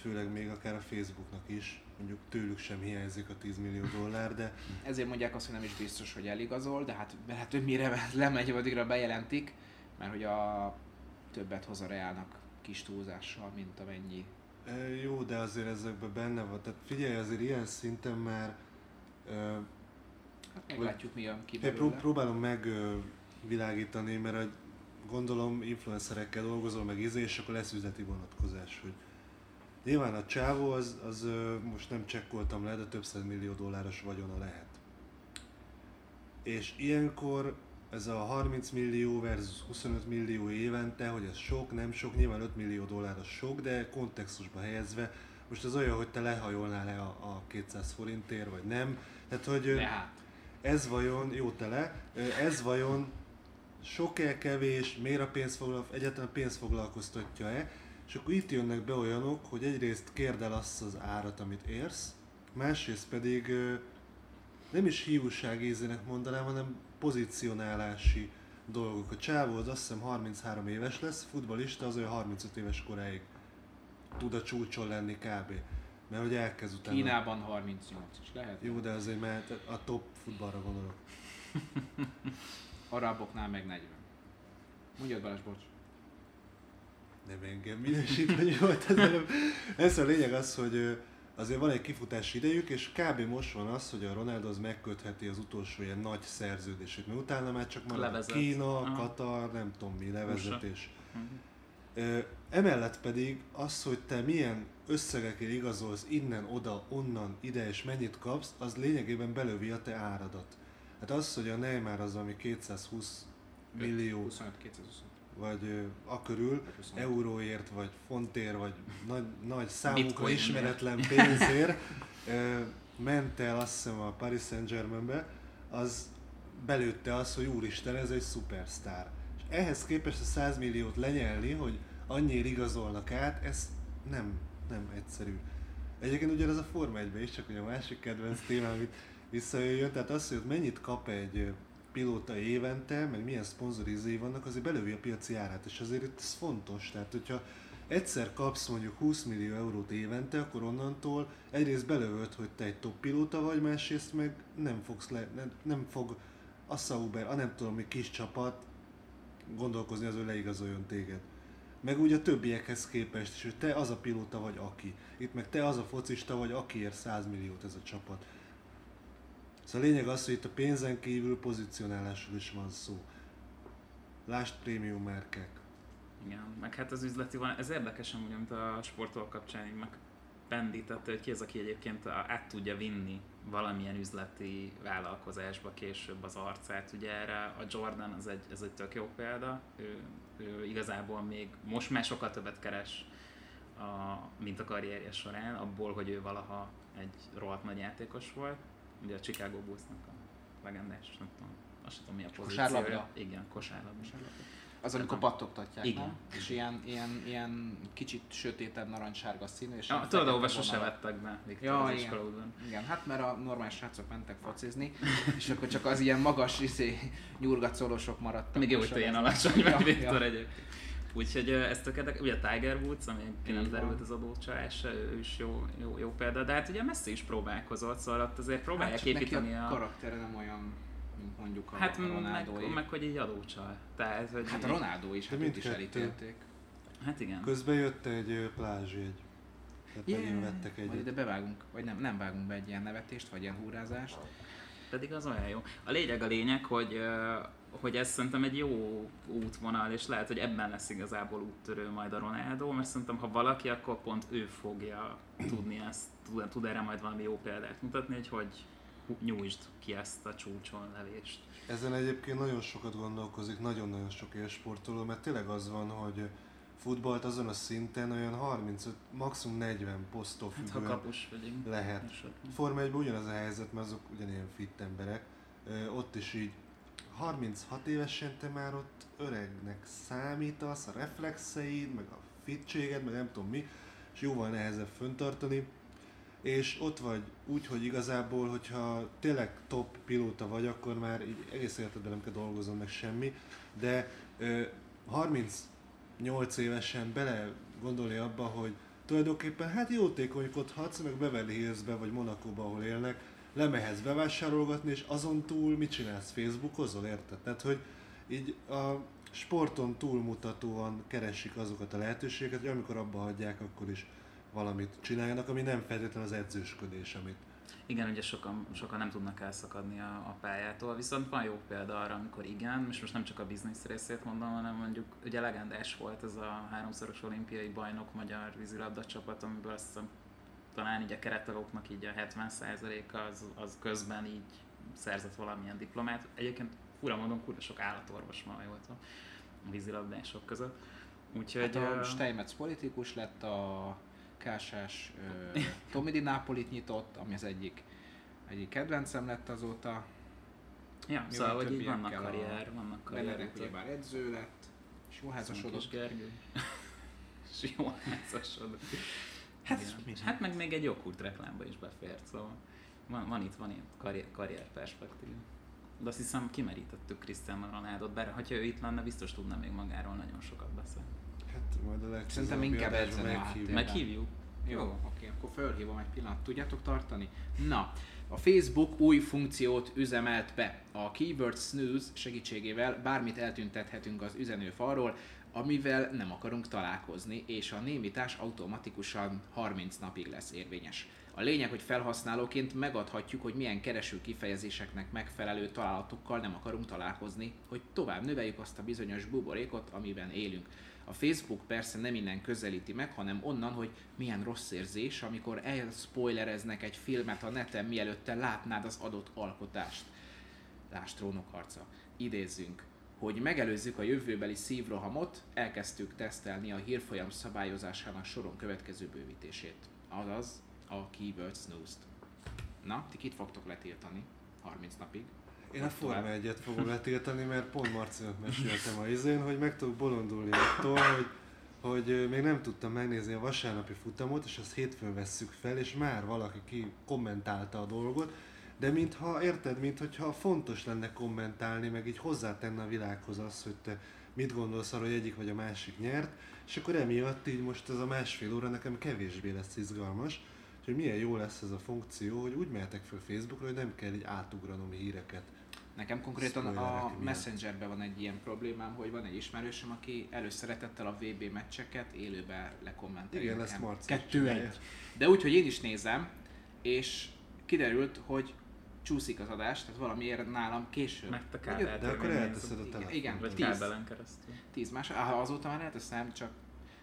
[0.00, 4.54] Főleg még akár a Facebooknak is, mondjuk tőlük sem hiányzik a 10 millió dollár, de
[4.82, 8.08] Ezért mondják azt, hogy nem is biztos, hogy eligazol, de hát, mert hát ő mire
[8.14, 9.54] lemegy, addigra bejelentik,
[9.98, 10.74] mert hogy a
[11.32, 14.24] többet hoz a Reálnak kis túlzással, mint amennyi.
[14.66, 16.62] e, jó, de azért ezekben benne van.
[16.62, 18.56] Tehát figyelj, azért ilyen szinten már
[19.30, 19.58] ö,
[20.54, 24.50] Hát meglátjuk mi jön ki pró- próbálom megvilágítani, mert hogy
[25.10, 28.92] gondolom influencerekkel dolgozol, meg izé, és akkor lesz üzleti vonatkozás, hogy
[29.84, 31.26] nyilván a csávó az, az
[31.62, 34.66] most nem csekkoltam le, de több millió dolláros vagyona lehet.
[36.42, 37.56] És ilyenkor
[37.90, 42.56] ez a 30 millió versus 25 millió évente, hogy ez sok, nem sok, nyilván 5
[42.56, 45.12] millió dollár az sok, de kontextusba helyezve,
[45.48, 48.98] most az olyan, hogy te lehajolnál le a, a 200 forintért, vagy nem.
[49.28, 50.12] Tehát, hogy hát,
[50.60, 52.02] ez vajon, jó tele,
[52.40, 53.12] ez vajon
[53.92, 57.70] sok-e, kevés, miért a pénz foglal, egyáltalán pénz foglalkoztatja-e,
[58.08, 62.14] és akkor itt jönnek be olyanok, hogy egyrészt kérd el azt az árat, amit érsz,
[62.52, 63.52] másrészt pedig
[64.70, 68.30] nem is hiúság ízének mondanám, hanem pozícionálási
[68.66, 69.10] dolgok.
[69.10, 73.20] A csávó az azt hiszem 33 éves lesz, futbalista, az olyan 35 éves koráig
[74.18, 75.52] tud a csúcson lenni kb.
[76.08, 76.96] Mert hogy elkezd utána.
[76.96, 78.62] Kínában 38 is lehet.
[78.62, 80.94] Jó, de azért mert a top futballra gondolok.
[82.88, 83.86] Araboknál meg 40.
[84.98, 85.62] Mondjad Balázs, bocs.
[87.28, 89.28] Nem engem minősít, hogy volt ez előbb.
[89.76, 90.98] Ez a lényeg az, hogy
[91.34, 93.20] azért van egy kifutási idejük, és kb.
[93.20, 97.52] most van az, hogy a Ronaldo az megkötheti az utolsó ilyen nagy szerződését, mert utána
[97.52, 98.32] már csak marad Levezet.
[98.32, 98.96] Kína, Aha.
[98.96, 100.90] Katar, nem tudom mi, levezetés.
[102.50, 108.54] Emellett pedig az, hogy te milyen összegekért igazolsz innen, oda, onnan, ide, és mennyit kapsz,
[108.58, 110.56] az lényegében belövi a te áradat.
[111.00, 113.26] Hát az, hogy a Neymar az, ami 220
[113.78, 115.06] millió, 25 225.
[115.36, 117.04] vagy a körül, Vagy 25.
[117.04, 118.72] euróért, vagy fontért, vagy
[119.06, 121.78] nagy, nagy számukra ismeretlen pénzért
[122.96, 125.26] ment el azt hiszem a Paris Saint-Germainbe,
[125.70, 126.10] az
[126.66, 129.10] belőtte azt, hogy úristen, ez egy szupersztár.
[129.36, 133.68] És ehhez képest a 100 milliót lenyelni, hogy annyira igazolnak át, ez
[134.10, 134.32] nem,
[134.70, 135.38] nem egyszerű.
[136.00, 138.94] Egyébként ugyanez a Forma 1 is, csak hogy a másik kedvenc témám, amit
[139.30, 141.52] visszajöjjön, tehát az, hogy mennyit kap egy
[141.92, 146.32] pilóta évente, meg milyen szponzorizéi vannak, azért belövi a piaci árát, és azért itt ez
[146.32, 146.90] fontos.
[146.90, 147.42] Tehát, hogyha
[147.88, 153.00] egyszer kapsz mondjuk 20 millió eurót évente, akkor onnantól egyrészt belövöd, hogy te egy top
[153.00, 156.16] pilóta vagy, másrészt meg nem fogsz le, nem, nem fog
[156.66, 158.64] a Sauber, a nem tudom mi kis csapat
[159.56, 161.20] gondolkozni az, hogy leigazoljon téged.
[161.80, 164.94] Meg úgy a többiekhez képest is, hogy te az a pilóta vagy aki.
[165.16, 168.24] Itt meg te az a focista vagy, akiért 100 milliót ez a csapat.
[169.68, 173.04] Szóval a lényeg az, hogy itt a pénzen kívül pozicionálásról is van szó.
[174.24, 175.48] Lásd prémium márkák.
[176.26, 181.10] Igen, meg hát az üzleti van, ez érdekes amúgy, amit a sportolók kapcsán így megpendítette,
[181.10, 186.92] hogy ki az, aki egyébként át tudja vinni valamilyen üzleti vállalkozásba később az arcát.
[186.92, 189.98] Ugye erre a Jordan az egy, ez egy tök jó példa, ő,
[190.36, 193.04] ő igazából még most már sokkal többet keres,
[193.78, 198.58] a, mint a karrierje során, abból, hogy ő valaha egy rohadt nagy játékos volt.
[199.04, 200.10] Ugye a Chicago Bulls-nak a
[200.64, 201.52] legendás, nem tudom,
[201.84, 202.66] azt sem tudom mi a pozíciója.
[202.68, 203.08] Kosárlabda?
[203.12, 204.06] Igen, kosárlabda.
[204.80, 206.02] Az, amikor pattogtatják, Igen.
[206.02, 206.16] nem?
[206.36, 211.38] És ilyen, ilyen, ilyen kicsit sötétebb narancssárga színű, és Ja, tudod, ahova sose vettek be
[211.46, 212.52] Viktor Ja, az igen.
[212.66, 214.92] Igen, hát mert a normális srácok mentek focizni,
[215.36, 216.98] és akkor csak az ilyen magas izé,
[217.38, 218.56] nyurgatszolósok maradtak.
[218.58, 220.26] Még jó, hogy te ilyen az- alacsony Ja, vagy, Viktor ja.
[220.26, 220.66] egyébként.
[221.12, 222.20] Úgyhogy ö, ez tökéletes.
[222.20, 226.14] Ugye a Tiger Woods, ami ki nem derült az adócsalás, ő is jó, jó, jó
[226.18, 229.68] példa, de hát ugye Messi is próbálkozott, szóval ott azért próbálják Hát, építeni a a...
[229.68, 230.72] karaktere nem olyan,
[231.18, 233.76] mint mondjuk a, Hát Ronaldo meg, meg, hogy így adócsal.
[233.96, 236.34] Tehát, hogy Hát a Ronaldo is, hát őt is elítélték.
[237.04, 237.42] Hát igen.
[237.42, 239.14] Közben jött egy plázsjegy.
[239.92, 240.98] Tehát megint vettek Majd egy.
[240.98, 244.18] ide bevágunk, vagy nem, nem vágunk be egy ilyen nevetést, vagy ilyen húrázást.
[244.90, 245.62] Pedig az olyan jó.
[245.84, 247.00] A lényeg a lényeg, hogy,
[247.80, 252.18] hogy ez szerintem egy jó útvonal, és lehet, hogy ebben lesz igazából úttörő majd a
[252.18, 257.00] Ronaldo, mert szerintem ha valaki, akkor pont ő fogja tudni ezt, tud, tud erre majd
[257.00, 258.66] valami jó példát mutatni, hogy hogy
[259.20, 261.40] nyújtsd ki ezt a csúcson levést.
[261.66, 266.28] Ezen egyébként nagyon sokat gondolkozik, nagyon-nagyon sok élsportoló, mert tényleg az van, hogy
[266.76, 271.28] futballt azon a szinten olyan 35, maximum 40 posztól Hát ha függően kapus
[271.66, 272.12] lehet.
[272.54, 275.24] Forma 1 ugyanaz a helyzet, mert azok ugyanilyen fit emberek.
[275.96, 276.52] Ott is így
[277.18, 283.48] 36 évesen te már ott öregnek számítasz, a reflexeid, meg a fitséged, meg nem tudom
[283.48, 283.68] mi,
[284.14, 285.66] és jóval nehezebb föntartani.
[286.42, 291.78] És ott vagy úgy, hogy igazából, hogyha tényleg top pilóta vagy, akkor már így egész
[291.78, 293.34] életedben nem kell dolgoznom meg semmi,
[293.80, 294.62] de ö,
[295.06, 297.52] 38 évesen bele
[297.82, 303.20] gondolni abba, hogy tulajdonképpen hát jótékonykodhatsz, meg Beverly Hillsbe vagy Monakóba, ahol élnek,
[303.58, 306.30] lemehetsz bevásárolgatni, és azon túl mit csinálsz?
[306.30, 307.38] Facebookozol, érted?
[307.38, 307.78] Tehát, hogy
[308.28, 308.94] így a
[309.30, 314.06] sporton túlmutatóan keresik azokat a lehetőségeket, hogy amikor abba hagyják, akkor is
[314.52, 317.36] valamit csináljanak, ami nem feltétlenül az edzősködés, amit
[317.86, 322.14] Igen, ugye sokan, sokan nem tudnak elszakadni a, a pályától, viszont van jó példa arra,
[322.14, 326.22] amikor igen, és most nem csak a biznisz részét mondom, hanem mondjuk ugye legendás volt
[326.22, 330.08] ez a háromszoros olimpiai bajnok magyar vízilabda csapat, amiből azt hiszem
[330.78, 334.52] talán így a keretalóknak így a 70%-a az, az közben így
[334.92, 336.26] szerzett valamilyen diplomát.
[336.34, 338.98] Egyébként fura mondom, kurva sok állatorvos van, jól tudom,
[339.70, 340.78] vízilabdások között.
[341.32, 341.76] Úgyhogy...
[341.76, 343.96] Hát a Steinmetz politikus lett, a
[344.36, 345.12] Kásás
[345.54, 345.62] uh,
[345.92, 347.82] Tomi Di Napolit nyitott, ami az egyik,
[348.48, 350.04] egyik kedvencem lett azóta.
[351.08, 353.50] ja, mi szóval, hogy így vannak többiekkel a- karrier, vannak Benedek karrier.
[353.56, 354.64] ugyebár edző lett,
[355.10, 355.90] és jó házasodott.
[355.90, 356.32] Gergő.
[357.62, 358.78] És jó házasod.
[359.68, 362.50] Hát, hát meg még egy joghurt reklámba is befért, szóval
[363.06, 365.28] van, van itt, van itt karrier, karrier perspektív.
[365.98, 370.14] De azt hiszem kimerítettük Cristiano Ronaldo-t, bár ha ő itt lenne, biztos tudna még magáról
[370.14, 371.08] nagyon sokat beszélni.
[371.52, 373.74] Hát majd a legközelebbi Szerintem inkább a meghívjuk.
[373.74, 374.26] Meghívjuk?
[374.66, 376.38] Jó, oké, akkor fölhívom egy pillanat.
[376.38, 377.28] Tudjátok tartani?
[377.66, 377.92] Na,
[378.28, 380.82] a Facebook új funkciót üzemelt be.
[380.92, 385.16] A Keyword Snooze segítségével bármit eltüntethetünk az üzenőfalról,
[385.52, 391.08] amivel nem akarunk találkozni, és a némítás automatikusan 30 napig lesz érvényes.
[391.34, 397.80] A lényeg, hogy felhasználóként megadhatjuk, hogy milyen kereső kifejezéseknek megfelelő találatokkal nem akarunk találkozni, hogy
[397.92, 400.68] tovább növeljük azt a bizonyos buborékot, amiben élünk.
[401.04, 406.82] A Facebook persze nem innen közelíti meg, hanem onnan, hogy milyen rossz érzés, amikor elspoilereznek
[406.82, 410.04] egy filmet a neten, mielőtt te látnád az adott alkotást.
[410.92, 411.86] Lásd trónok harca.
[412.16, 412.82] Idézzünk.
[413.18, 419.88] Hogy megelőzzük a jövőbeli szívrohamot, elkezdtük tesztelni a hírfolyam szabályozásának soron következő bővítését.
[420.08, 421.98] Azaz a Keyword Snooze-t.
[422.84, 424.24] Na, ti kit fogtok letiltani
[424.60, 425.22] 30 napig?
[425.70, 425.88] Én a?
[425.88, 430.98] Forma 1-et fogom letiltani, mert pont Marcinak meséltem a izén, hogy meg tudok bolondulni attól,
[430.98, 431.26] hogy,
[431.80, 436.26] hogy még nem tudtam megnézni a vasárnapi futamot, és azt hétfőn vesszük fel, és már
[436.26, 438.32] valaki ki kommentálta a dolgot,
[438.78, 444.00] de mintha, érted, mintha fontos lenne kommentálni, meg így hozzátenne a világhoz az, hogy te
[444.32, 446.30] mit gondolsz arra, hogy egyik vagy a másik nyert,
[446.66, 450.44] és akkor emiatt így most ez a másfél óra nekem kevésbé lesz izgalmas,
[450.84, 454.12] hogy milyen jó lesz ez a funkció, hogy úgy mehetek fel Facebookra, hogy nem kell
[454.12, 455.42] így átugranom híreket.
[455.96, 457.12] Nekem konkrétan a.
[457.20, 462.72] Messengerben van egy ilyen problémám, hogy van egy ismerősöm, aki előszeretettel a VB meccseket élőben
[462.84, 463.42] lekommenteli.
[463.42, 464.78] Igen, ezt Marci Kettő egy.
[465.16, 466.28] De úgy, hogy én is nézem,
[466.82, 467.28] és
[467.66, 468.54] kiderült, hogy
[469.08, 471.30] csúszik az adás, tehát valamiért nálam később.
[471.30, 471.98] Te Vagy kábel.
[471.98, 473.14] De akkor elteszed a telefon.
[473.14, 473.38] igen.
[473.40, 473.66] Vagy tíz.
[473.66, 474.54] kábelen keresztül.
[474.72, 476.50] 10 más, ah, azóta már elteszem, csak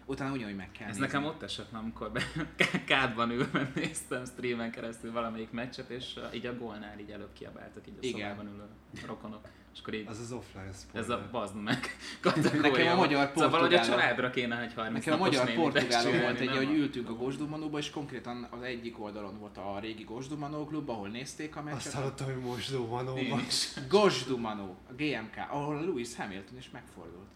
[0.04, 1.06] utána ugyanúgy meg kell Ez nézni.
[1.12, 2.22] nekem ott esett, amikor be,
[2.86, 7.94] kádban ülve néztem streamen keresztül valamelyik meccset, és így a gólnál így előbb kiabáltak így
[8.00, 8.20] a Igen.
[8.30, 8.66] szobában ülő
[9.06, 9.48] rokonok.
[9.76, 11.02] És akkor így Az az offline spoiler.
[11.02, 12.60] ez a bazd meg kategória.
[12.60, 13.10] Nekem a volt.
[13.10, 15.94] magyar Szóval valahogy a családra kéne egy 30 Nekem a magyar csinálni, volt egy,
[16.48, 20.88] hogy a- ültünk a Gosdumanóba, és konkrétan az egyik oldalon volt a régi Gosdumanó klub,
[20.88, 21.92] ahol nézték a Azt meccset.
[21.92, 22.42] hallottam, hogy
[23.46, 23.72] is.
[23.88, 27.28] Gosdumanó, a GMK, ahol Lewis Hamilton is megfordult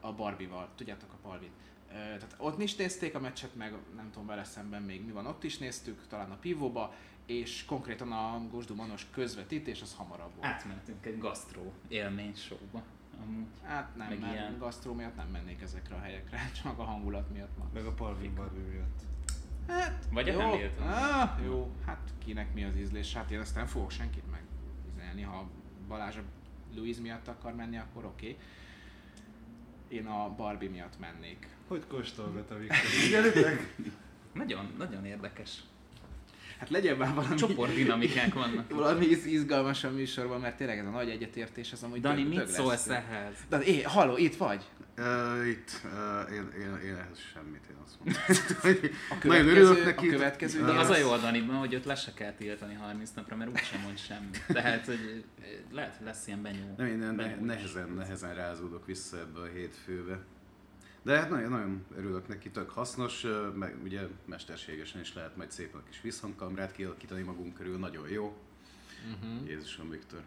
[0.00, 1.50] a Barbival, tudjátok a Barbit.
[1.88, 5.44] Tehát ott is nézték a meccset, meg nem tudom vele szemben még mi van, ott
[5.44, 6.94] is néztük, talán a Pivóba,
[7.26, 10.46] és konkrétan a Gosdumanos közvetítés az hamarabb volt.
[10.46, 12.82] Átmentünk egy gasztró élmény showba.
[13.22, 13.46] Amúgy.
[13.62, 14.58] Hát nem, Meg mert ilyen.
[14.58, 17.68] gasztró miatt nem mennék ezekre a helyekre, csak a hangulat miatt ma.
[17.74, 19.02] Meg a Palvin Barbie miatt.
[19.68, 20.40] Hát, Vagy a jó.
[20.40, 20.86] Hamilton.
[20.86, 23.14] Ah, jó, hát kinek mi az ízlés?
[23.14, 25.48] Hát én azt nem fogok senkit megüzenni, ha
[25.88, 26.22] Balázs a
[26.74, 28.28] Louise miatt akar menni, akkor oké.
[28.30, 28.38] Okay.
[29.88, 31.48] Én a Barbie miatt mennék.
[31.68, 33.32] Hogy kóstolgat a Viktor?
[34.32, 35.62] Nagyon, nagyon érdekes.
[36.64, 38.70] Hát legyen már valami, Csoportdinamikák vannak.
[38.70, 42.28] valami iz- izgalmas a műsorban, mert tényleg ez a nagy egyetértés, az amúgy Dani, dög-
[42.28, 42.56] mit dög lesz.
[42.56, 43.34] szólsz ehhez?
[43.48, 44.62] Dani, é, halló, itt vagy?
[44.98, 48.22] Uh, itt, uh, én, én, én ehhez semmit, én azt mondom.
[49.22, 50.08] Nagyon következő, örülök neki.
[50.08, 53.10] a következő De az a jó a Daniban, hogy őt le se kell tiltani 30
[53.16, 54.44] napra, mert úgysem mond semmit.
[54.46, 56.74] Tehát, hogy eh, lehet, hogy lesz ilyen benyó.
[56.76, 60.18] Nem, én ne, nehezen, nehezen rázódok vissza ebbe a hétfőbe.
[61.04, 65.80] De hát nagyon, nagyon örülök neki, tök hasznos, meg ugye mesterségesen is lehet majd szépen
[65.80, 68.36] a kis visszhangkamrát kialakítani magunk körül, nagyon jó.
[69.22, 69.48] Uh-huh.
[69.48, 70.20] Jézusom Viktor.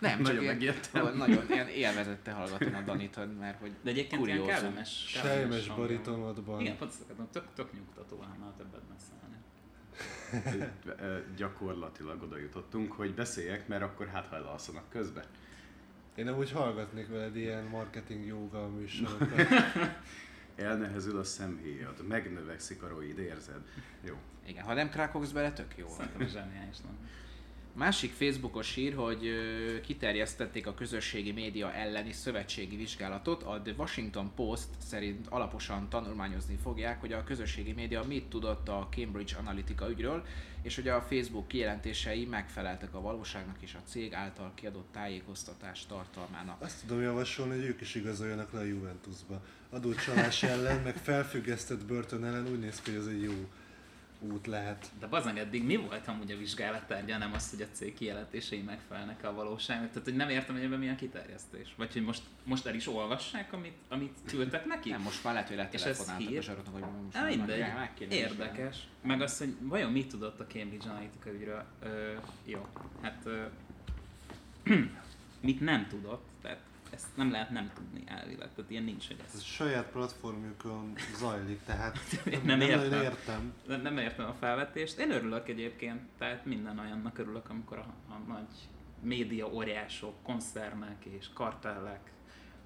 [0.00, 1.04] Nem, csak Nagyon ilyen, megijedtem.
[1.06, 4.62] ó, nagyon ilyen élvezettel hallgatom a Danit, hogy- mert hogy De egyébként ilyen kuriózum.
[4.62, 5.04] kellemes.
[5.08, 5.76] Sejmes hangja van.
[5.76, 6.60] baritonodban.
[6.60, 9.20] Igen, pont ezt akartam, tök, tök nyugtató, annál többet beszélni.
[11.00, 15.24] Ö, Gyakorlatilag oda jutottunk, hogy beszéljek, mert akkor hát ha elalszanak közbe.
[16.14, 19.46] Én amúgy hallgatnék veled ilyen marketing jóga műsorokat.
[20.56, 23.60] Elnehezül a szemhéjad, megnövekszik a roid, érzed?
[24.00, 24.16] Jó.
[24.46, 25.88] igen, ha nem krákogsz bele, tök jó.
[25.88, 27.08] Szerintem zseniális, nem?
[27.74, 29.30] Másik Facebookos hír, hogy
[29.82, 33.42] kiterjesztették a közösségi média elleni szövetségi vizsgálatot.
[33.42, 38.88] A The Washington Post szerint alaposan tanulmányozni fogják, hogy a közösségi média mit tudott a
[38.90, 40.24] Cambridge Analytica ügyről,
[40.62, 46.62] és hogy a Facebook kijelentései megfeleltek a valóságnak és a cég által kiadott tájékoztatás tartalmának.
[46.62, 49.42] Azt tudom javasolni, hogy ők is igazoljanak le a Juventusba.
[49.70, 53.48] Adócsalás ellen, meg felfüggesztett börtön ellen úgy néz ki, hogy ez egy jó
[54.30, 54.86] út lehet.
[55.00, 59.24] De bazeg eddig mi volt amúgy a vizsgálattárgya, nem az, hogy a cég kijelentései megfelelnek
[59.24, 59.88] a valóságnak?
[59.88, 61.74] Tehát, hogy nem értem, hogy ebben milyen kiterjesztés.
[61.76, 64.90] Vagy hogy most, most el is olvassák, amit, amit küldtek neki?
[64.90, 66.42] Nem, most már lehet, hogy És ez letelefonáltak a hír?
[66.42, 67.58] zsaroknak, hogy most már mindegy.
[67.58, 68.42] meg- meg kéne vizsgálni.
[68.52, 68.76] Érdekes.
[69.02, 71.64] Meg az, hogy vajon mit tudott a Cambridge Analytica ügyről?
[71.82, 72.12] Ö,
[72.44, 72.66] jó,
[73.00, 73.42] hát ö,
[75.40, 76.24] mit nem tudott,
[76.92, 79.40] ezt nem lehet nem tudni elvileg, tehát ilyen nincs, hogy Ez ez.
[79.40, 81.98] a saját platformjukon zajlik, tehát
[82.30, 83.02] Én nem, nem értem.
[83.02, 83.52] értem.
[83.66, 84.98] Nem, nem értem a felvetést.
[84.98, 88.68] Én örülök egyébként, tehát minden olyannak örülök, amikor a, a nagy
[89.00, 92.10] média óriások, koncernek és kartellek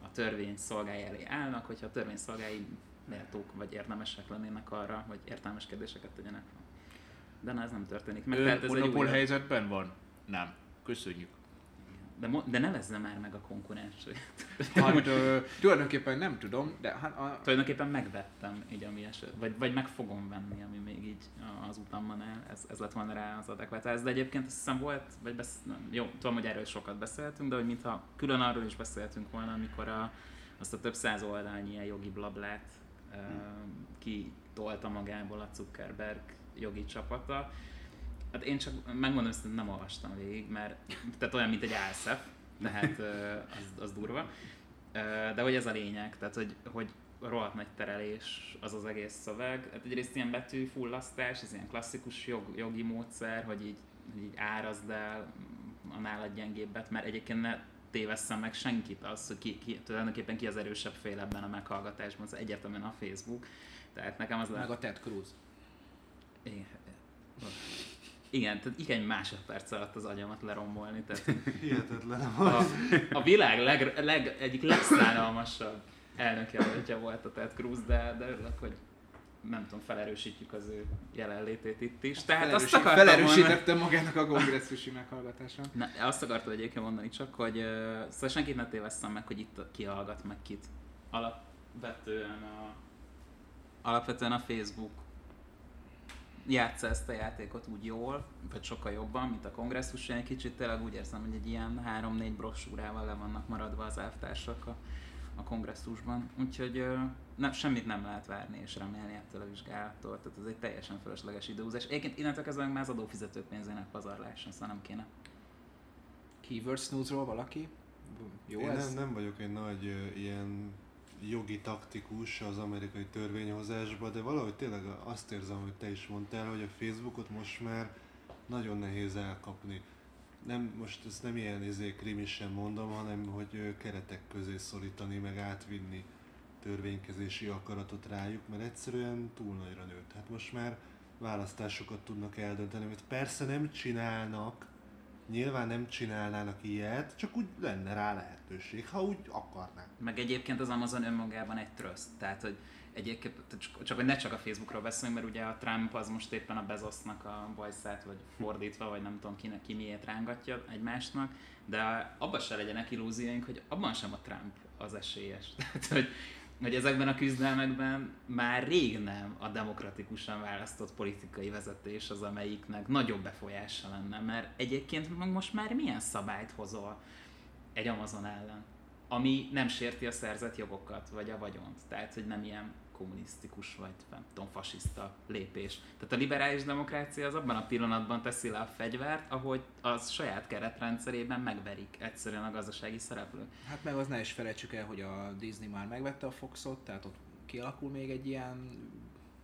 [0.02, 2.66] a törvény szolgái elé állnak, hogyha a törvény szolgái
[3.04, 6.62] méltók vagy érdemesek lennének arra, hogy értelmes kérdéseket tegyenek fel.
[7.40, 8.38] De na, ez nem történik meg.
[8.38, 9.92] Ön Tehát ez egy monopól helyzetben van?
[10.24, 10.54] Nem.
[10.82, 11.28] Köszönjük.
[12.18, 14.18] De, mo- de nevezze már meg a konkurensét.
[14.74, 19.74] Hát ö, tulajdonképpen nem tudom, de hát a, Tulajdonképpen megvettem így ami eset, vagy, vagy
[19.74, 21.24] meg fogom venni, ami még így
[21.68, 24.00] az utamban áll, ez, ez lett volna rá az adekvátás.
[24.00, 25.58] De egyébként azt hiszem volt, vagy besz...
[25.62, 29.52] nem, jó, tudom, hogy erről sokat beszéltünk, de hogy mintha külön arról is beszéltünk volna,
[29.52, 30.12] amikor a,
[30.58, 32.68] azt a több száz oldalnyi ilyen jogi blablát
[33.12, 33.20] uh,
[33.98, 36.20] kitolta magából a Zuckerberg
[36.54, 37.50] jogi csapata.
[38.32, 40.76] Hát én csak megmondom, hogy nem olvastam végig, mert
[41.18, 42.20] tehát olyan, mint egy álszef,
[42.62, 42.98] tehát
[43.50, 44.30] az, az durva.
[45.34, 46.88] De hogy ez a lényeg, tehát hogy, hogy
[47.20, 49.68] rohadt nagy terelés az az egész szöveg.
[49.72, 53.76] Hát egyrészt ilyen betűfullasztás, ez ilyen klasszikus jog, jogi módszer, hogy így,
[54.12, 55.32] hogy így árazd el
[55.88, 60.46] a nálad gyengébbet, mert egyébként ne tévesszem meg senkit az, hogy ki, ki, tulajdonképpen ki
[60.46, 63.46] az erősebb fél ebben a meghallgatásban, az egyértelműen a Facebook.
[63.92, 65.34] Tehát nekem az meg a Ted Cruz.
[66.42, 66.66] igen.
[68.36, 71.02] Igen, tehát igen, másodperc alatt az agyamat lerombolni.
[71.06, 71.24] Tehát
[71.60, 72.20] Hihetetlen.
[72.20, 72.58] a,
[73.12, 75.80] a világ leg, leg, egyik legszánalmasabb
[76.16, 78.74] elnökjelöltje volt a Ted Cruz, de, de örülök, hogy
[79.50, 82.24] nem tudom, felerősítjük az ő jelenlétét itt is.
[82.24, 85.64] Tehát azt Felerősít- akartam volna, Felerősítette magának a kongresszusi meghallgatáson.
[85.72, 87.64] Na, azt akartam egyébként mondani csak, hogy uh,
[88.08, 90.64] szóval senkit ne tévesszem meg, hogy itt ki hallgat meg kit.
[91.10, 92.74] Alapvetően a,
[93.88, 94.90] alapvetően a Facebook
[96.48, 100.08] játsza ezt a játékot úgy jól, vagy sokkal jobban, mint a kongresszus.
[100.08, 103.98] Én egy kicsit tényleg úgy érzem, hogy egy ilyen 3-4 brossúrával le vannak maradva az
[103.98, 104.76] elvtársak a,
[105.34, 106.30] a kongresszusban.
[106.38, 106.86] Úgyhogy
[107.34, 110.18] nem, semmit nem lehet várni és remélni ettől a vizsgálattól.
[110.22, 111.84] Tehát ez egy teljesen fölösleges időhúzás.
[111.84, 115.06] Egyébként innentől kezdve már az adófizetők pénzének pazarlása, szóval nem kéne.
[116.40, 117.68] Keyword snooze-ról valaki?
[118.46, 118.94] Jó Én ez?
[118.94, 119.84] nem, nem vagyok egy nagy
[120.16, 120.72] ilyen
[121.20, 126.62] jogi taktikus az amerikai törvényhozásban, de valahogy tényleg azt érzem, hogy te is mondtál, hogy
[126.62, 127.96] a Facebookot most már
[128.46, 129.80] nagyon nehéz elkapni.
[130.46, 136.04] Nem, most ezt nem ilyen izé, krimisen mondom, hanem hogy keretek közé szorítani, meg átvinni
[136.62, 140.12] törvénykezési akaratot rájuk, mert egyszerűen túl nagyra nőtt.
[140.14, 140.78] Hát most már
[141.18, 144.66] választásokat tudnak eldönteni, amit persze nem csinálnak,
[145.28, 149.88] nyilván nem csinálnának ilyet, csak úgy lenne rá lehetőség, ha úgy akarnák.
[149.98, 152.56] Meg egyébként az Amazon önmagában egy tröszt, tehát hogy
[152.92, 153.34] egyébként
[153.84, 156.66] csak- hogy ne csak a Facebookról beszélünk, mert ugye a Trump az most éppen a
[156.66, 161.32] Bezosnak a bajszát, vagy fordítva, vagy nem tudom kinek ki miért rángatja egymásnak,
[161.64, 165.46] de abban se legyenek illúzióink, hogy abban sem a Trump az esélyes.
[165.56, 166.08] Tehát, hogy,
[166.62, 173.22] hogy ezekben a küzdelmekben már rég nem a demokratikusan választott politikai vezetés az, amelyiknek nagyobb
[173.22, 177.00] befolyása lenne, mert egyébként most már milyen szabályt hozol
[177.72, 178.64] egy Amazon ellen,
[179.08, 181.80] ami nem sérti a szerzett jogokat, vagy a vagyont.
[181.88, 185.80] Tehát, hogy nem ilyen kommunisztikus, vagy nem tudom, fasiszta lépés.
[185.98, 190.46] Tehát a liberális demokrácia az abban a pillanatban teszi le a fegyvert, ahogy az saját
[190.46, 193.46] keretrendszerében megverik egyszerűen a gazdasági szereplők.
[193.68, 197.04] Hát meg az ne is felejtsük el, hogy a Disney már megvette a Foxot, tehát
[197.04, 197.14] ott
[197.46, 198.70] kialakul még egy ilyen...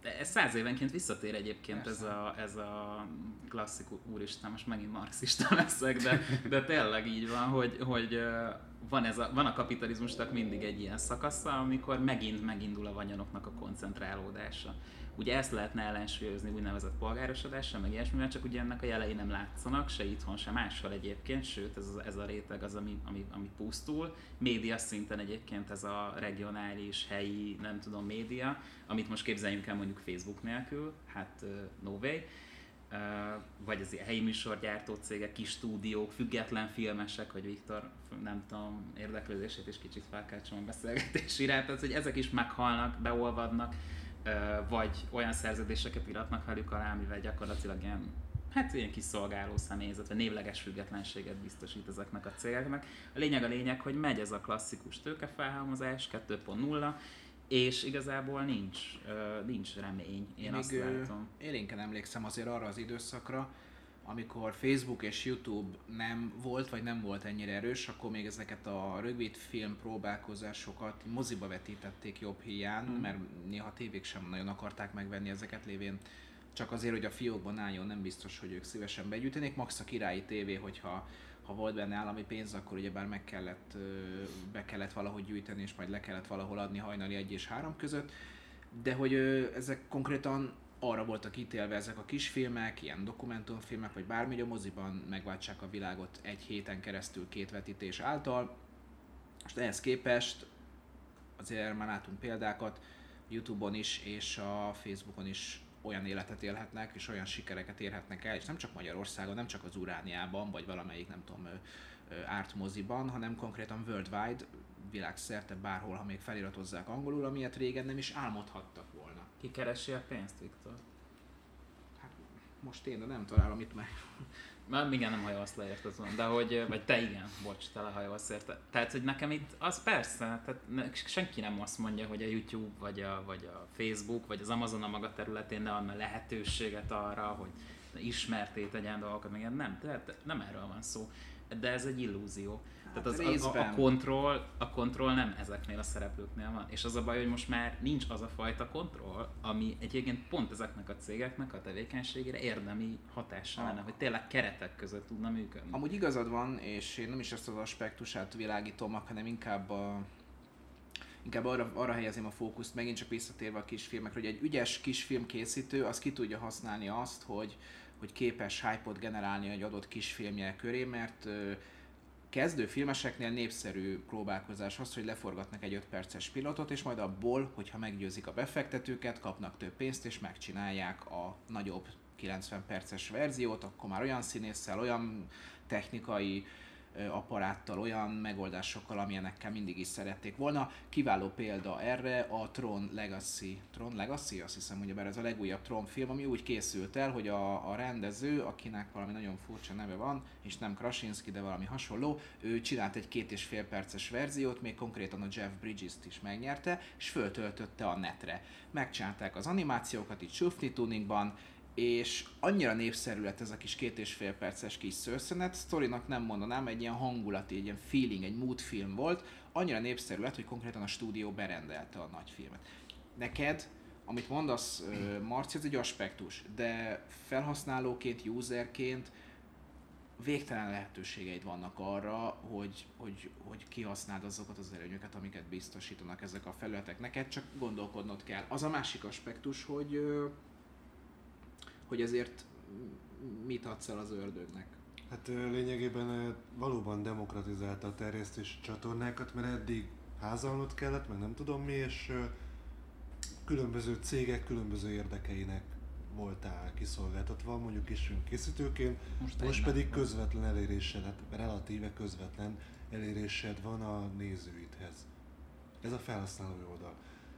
[0.02, 3.06] De ez száz évenként visszatér egyébként ez a, ez a
[3.48, 8.22] klasszikus, úristen, most megint marxista leszek, de, de tényleg így van, hogy, hogy
[8.88, 13.46] van, ez a, van a kapitalizmusnak mindig egy ilyen szakasza, amikor megint megindul a vagyonoknak
[13.46, 14.74] a koncentrálódása.
[15.14, 19.88] Ugye ezt lehetne ellensúlyozni úgynevezett polgárosodással, meg ilyesmivel, csak ugye ennek a jelei nem látszanak,
[19.88, 24.16] se itthon, se máshol egyébként, sőt ez, ez a réteg az, ami, ami, ami pusztul.
[24.38, 29.98] Média szinten egyébként ez a regionális, helyi, nem tudom, média, amit most képzeljünk el mondjuk
[29.98, 31.44] Facebook nélkül, hát
[31.82, 32.16] no way.
[33.64, 37.90] Vagy az helyi műsorgyártó cégek, kis stúdiók, független filmesek, hogy Viktor,
[38.22, 43.74] nem tudom, érdeklődését is kicsit felkeltsom a beszélgetés iránt, tehát hogy ezek is meghalnak, beolvadnak,
[44.68, 48.12] vagy olyan szerződéseket iratnak velük alá, amivel gyakorlatilag ilyen
[48.54, 52.86] hát ilyen kis szolgáló személyzet, vagy névleges függetlenséget biztosít ezeknek a cégeknek.
[53.14, 56.92] A lényeg a lényeg, hogy megy ez a klasszikus tőkefelhalmozás 2.0,
[57.52, 58.78] és igazából nincs,
[59.46, 61.28] nincs remény, én, Én azt ö, látom.
[61.38, 63.54] Élénken emlékszem azért arra az időszakra,
[64.04, 68.98] amikor Facebook és YouTube nem volt, vagy nem volt ennyire erős, akkor még ezeket a
[69.02, 73.00] rövid film próbálkozásokat moziba vetítették jobb hiány, Mm.
[73.00, 75.98] mert néha tévék sem nagyon akarták megvenni ezeket lévén.
[76.52, 79.56] Csak azért, hogy a fiókban álljon, nem biztos, hogy ők szívesen begyűjtenék.
[79.56, 81.08] Max a királyi tévé, hogyha
[81.42, 83.76] ha volt benne állami pénz, akkor ugyebár meg kellett,
[84.52, 88.12] be kellett valahogy gyűjteni, és majd le kellett valahol adni hajnali egy és három között.
[88.82, 89.14] De hogy
[89.54, 95.04] ezek konkrétan arra voltak ítélve ezek a kisfilmek, ilyen dokumentumfilmek, vagy bármi, hogy a moziban
[95.10, 98.56] megváltsák a világot egy héten keresztül két vetítés által.
[99.42, 100.46] Most ehhez képest
[101.36, 102.80] azért már látunk példákat,
[103.28, 108.44] Youtube-on is és a Facebookon is olyan életet élhetnek, és olyan sikereket érhetnek el, és
[108.44, 111.48] nem csak Magyarországon, nem csak az Urániában, vagy valamelyik, nem tudom,
[112.26, 114.44] ártmoziban, hanem konkrétan worldwide,
[114.90, 119.20] világszerte bárhol, ha még feliratozzák angolul, amilyet régen nem is álmodhattak volna.
[119.40, 120.76] Ki keresi a pénzt, Viktor?
[122.00, 122.10] Hát
[122.60, 123.88] most én, de nem találom itt meg.
[124.66, 128.58] Már igen, nem hajolsz le érted, de hogy, vagy te igen, bocs, te lehajolsz érte.
[128.70, 132.78] Tehát, hogy nekem itt, az persze, tehát ne, senki nem azt mondja, hogy a YouTube,
[132.78, 137.26] vagy a, vagy a Facebook, vagy az Amazon a maga területén ne adna lehetőséget arra,
[137.26, 137.50] hogy
[138.04, 141.10] ismerté tegyen dolgokat, meg nem, tehát nem erről van szó,
[141.60, 142.62] de ez egy illúzió.
[142.92, 146.66] Tehát az, a, a, a, kontroll, a kontroll nem ezeknél a szereplőknél van.
[146.68, 150.50] És az a baj, hogy most már nincs az a fajta kontroll, ami egyébként pont
[150.50, 155.68] ezeknek a cégeknek a tevékenységére érdemi hatása lenne, hogy tényleg keretek között tudna működni.
[155.70, 160.00] Amúgy igazad van, és én nem is ezt az aspektusát világítom, hanem inkább a,
[161.22, 165.84] inkább arra, arra helyezem a fókuszt, megint csak visszatérve a kisfilmekre, hogy egy ügyes kisfilmkészítő
[165.84, 167.56] az ki tudja használni azt, hogy,
[167.98, 171.28] hogy képes hype generálni egy adott kisfilmje köré, mert
[172.32, 177.78] kezdő filmeseknél népszerű próbálkozás az, hogy leforgatnak egy 5 perces pilotot, és majd abból, hogyha
[177.78, 184.02] meggyőzik a befektetőket, kapnak több pénzt, és megcsinálják a nagyobb 90 perces verziót, akkor már
[184.02, 185.26] olyan színésszel, olyan
[185.66, 186.46] technikai
[187.10, 190.70] apparáttal, olyan megoldásokkal, amilyenekkel mindig is szerették volna.
[190.88, 195.86] Kiváló példa erre a Tron Legacy, Tron Legacy, azt hiszem, hogy ez a legújabb Tron
[195.86, 200.22] film, ami úgy készült el, hogy a, a rendező, akinek valami nagyon furcsa neve van,
[200.42, 204.74] és nem Krasinski, de valami hasonló, ő csinált egy két és fél perces verziót, még
[204.74, 208.44] konkrétan a Jeff Bridges-t is megnyerte, és föltöltötte a netre.
[208.70, 211.34] Megcsinálták az animációkat itt Swiftly Tuningban,
[211.74, 216.22] és annyira népszerű lett ez a kis két és fél perces kis szőrszenet, sztorinak nem
[216.22, 220.44] mondanám, egy ilyen hangulati, egy ilyen feeling, egy mood film volt, annyira népszerű lett, hogy
[220.44, 222.60] konkrétan a stúdió berendelte a nagy filmet.
[223.14, 223.68] Neked,
[224.04, 224.82] amit mondasz,
[225.22, 229.12] Marci, ez egy aspektus, de felhasználóként, userként
[230.24, 232.16] végtelen lehetőségeid vannak arra,
[232.50, 237.00] hogy, hogy, hogy kihasználd azokat az előnyöket, amiket biztosítanak ezek a felületek.
[237.00, 238.44] Neked csak gondolkodnod kell.
[238.48, 240.00] Az a másik aspektus, hogy
[241.92, 242.44] hogy ezért
[243.46, 244.66] mit adsz el az ördögnek?
[245.10, 249.88] Hát lényegében valóban demokratizálta a terjesztési csatornákat, mert eddig
[250.20, 252.12] házalnod kellett, meg nem tudom mi, és
[253.44, 255.62] különböző cégek különböző érdekeinek
[256.14, 262.58] voltál kiszolgáltatva, mondjuk is készítőként, most, most pedig közvetlen elérésed, hát relatíve közvetlen
[262.90, 265.06] elérésed van a nézőidhez.
[265.80, 266.94] Ez a felhasználói oldal.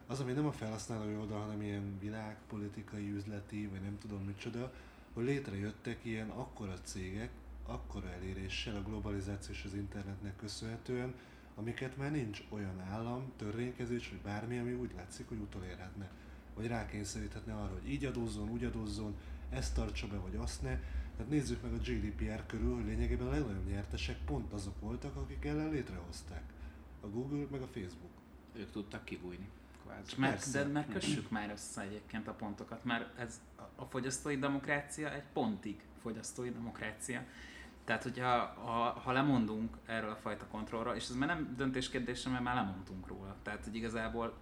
[0.07, 4.73] Az, ami nem a felhasználói oldal, hanem ilyen világpolitikai, üzleti, vagy nem tudom micsoda,
[5.13, 7.31] hogy létrejöttek ilyen akkora cégek,
[7.67, 11.15] akkora eléréssel a globalizáció és az internetnek köszönhetően,
[11.55, 16.11] amiket már nincs olyan állam, törvénykezés, vagy bármi, ami úgy látszik, hogy utolérhetne.
[16.55, 19.17] Vagy rákényszeríthetne arra, hogy így adózzon, úgy adózzon,
[19.51, 20.79] ezt tartsa be, vagy azt ne.
[21.17, 25.45] Tehát nézzük meg a GDPR körül, hogy lényegében a legnagyobb nyertesek pont azok voltak, akik
[25.45, 26.43] ellen létrehozták.
[27.01, 28.13] A Google meg a Facebook.
[28.53, 29.49] Ők tudtak kibújni
[29.85, 30.15] kvázi.
[30.17, 33.41] Meg, de megkössük már össze egyébként a pontokat, mert ez
[33.77, 37.23] a fogyasztói demokrácia egy pontig fogyasztói demokrácia.
[37.85, 42.43] Tehát, hogyha ha, ha lemondunk erről a fajta kontrollról, és ez már nem döntéskérdése, mert
[42.43, 43.37] már lemondtunk róla.
[43.43, 44.35] Tehát, hogy igazából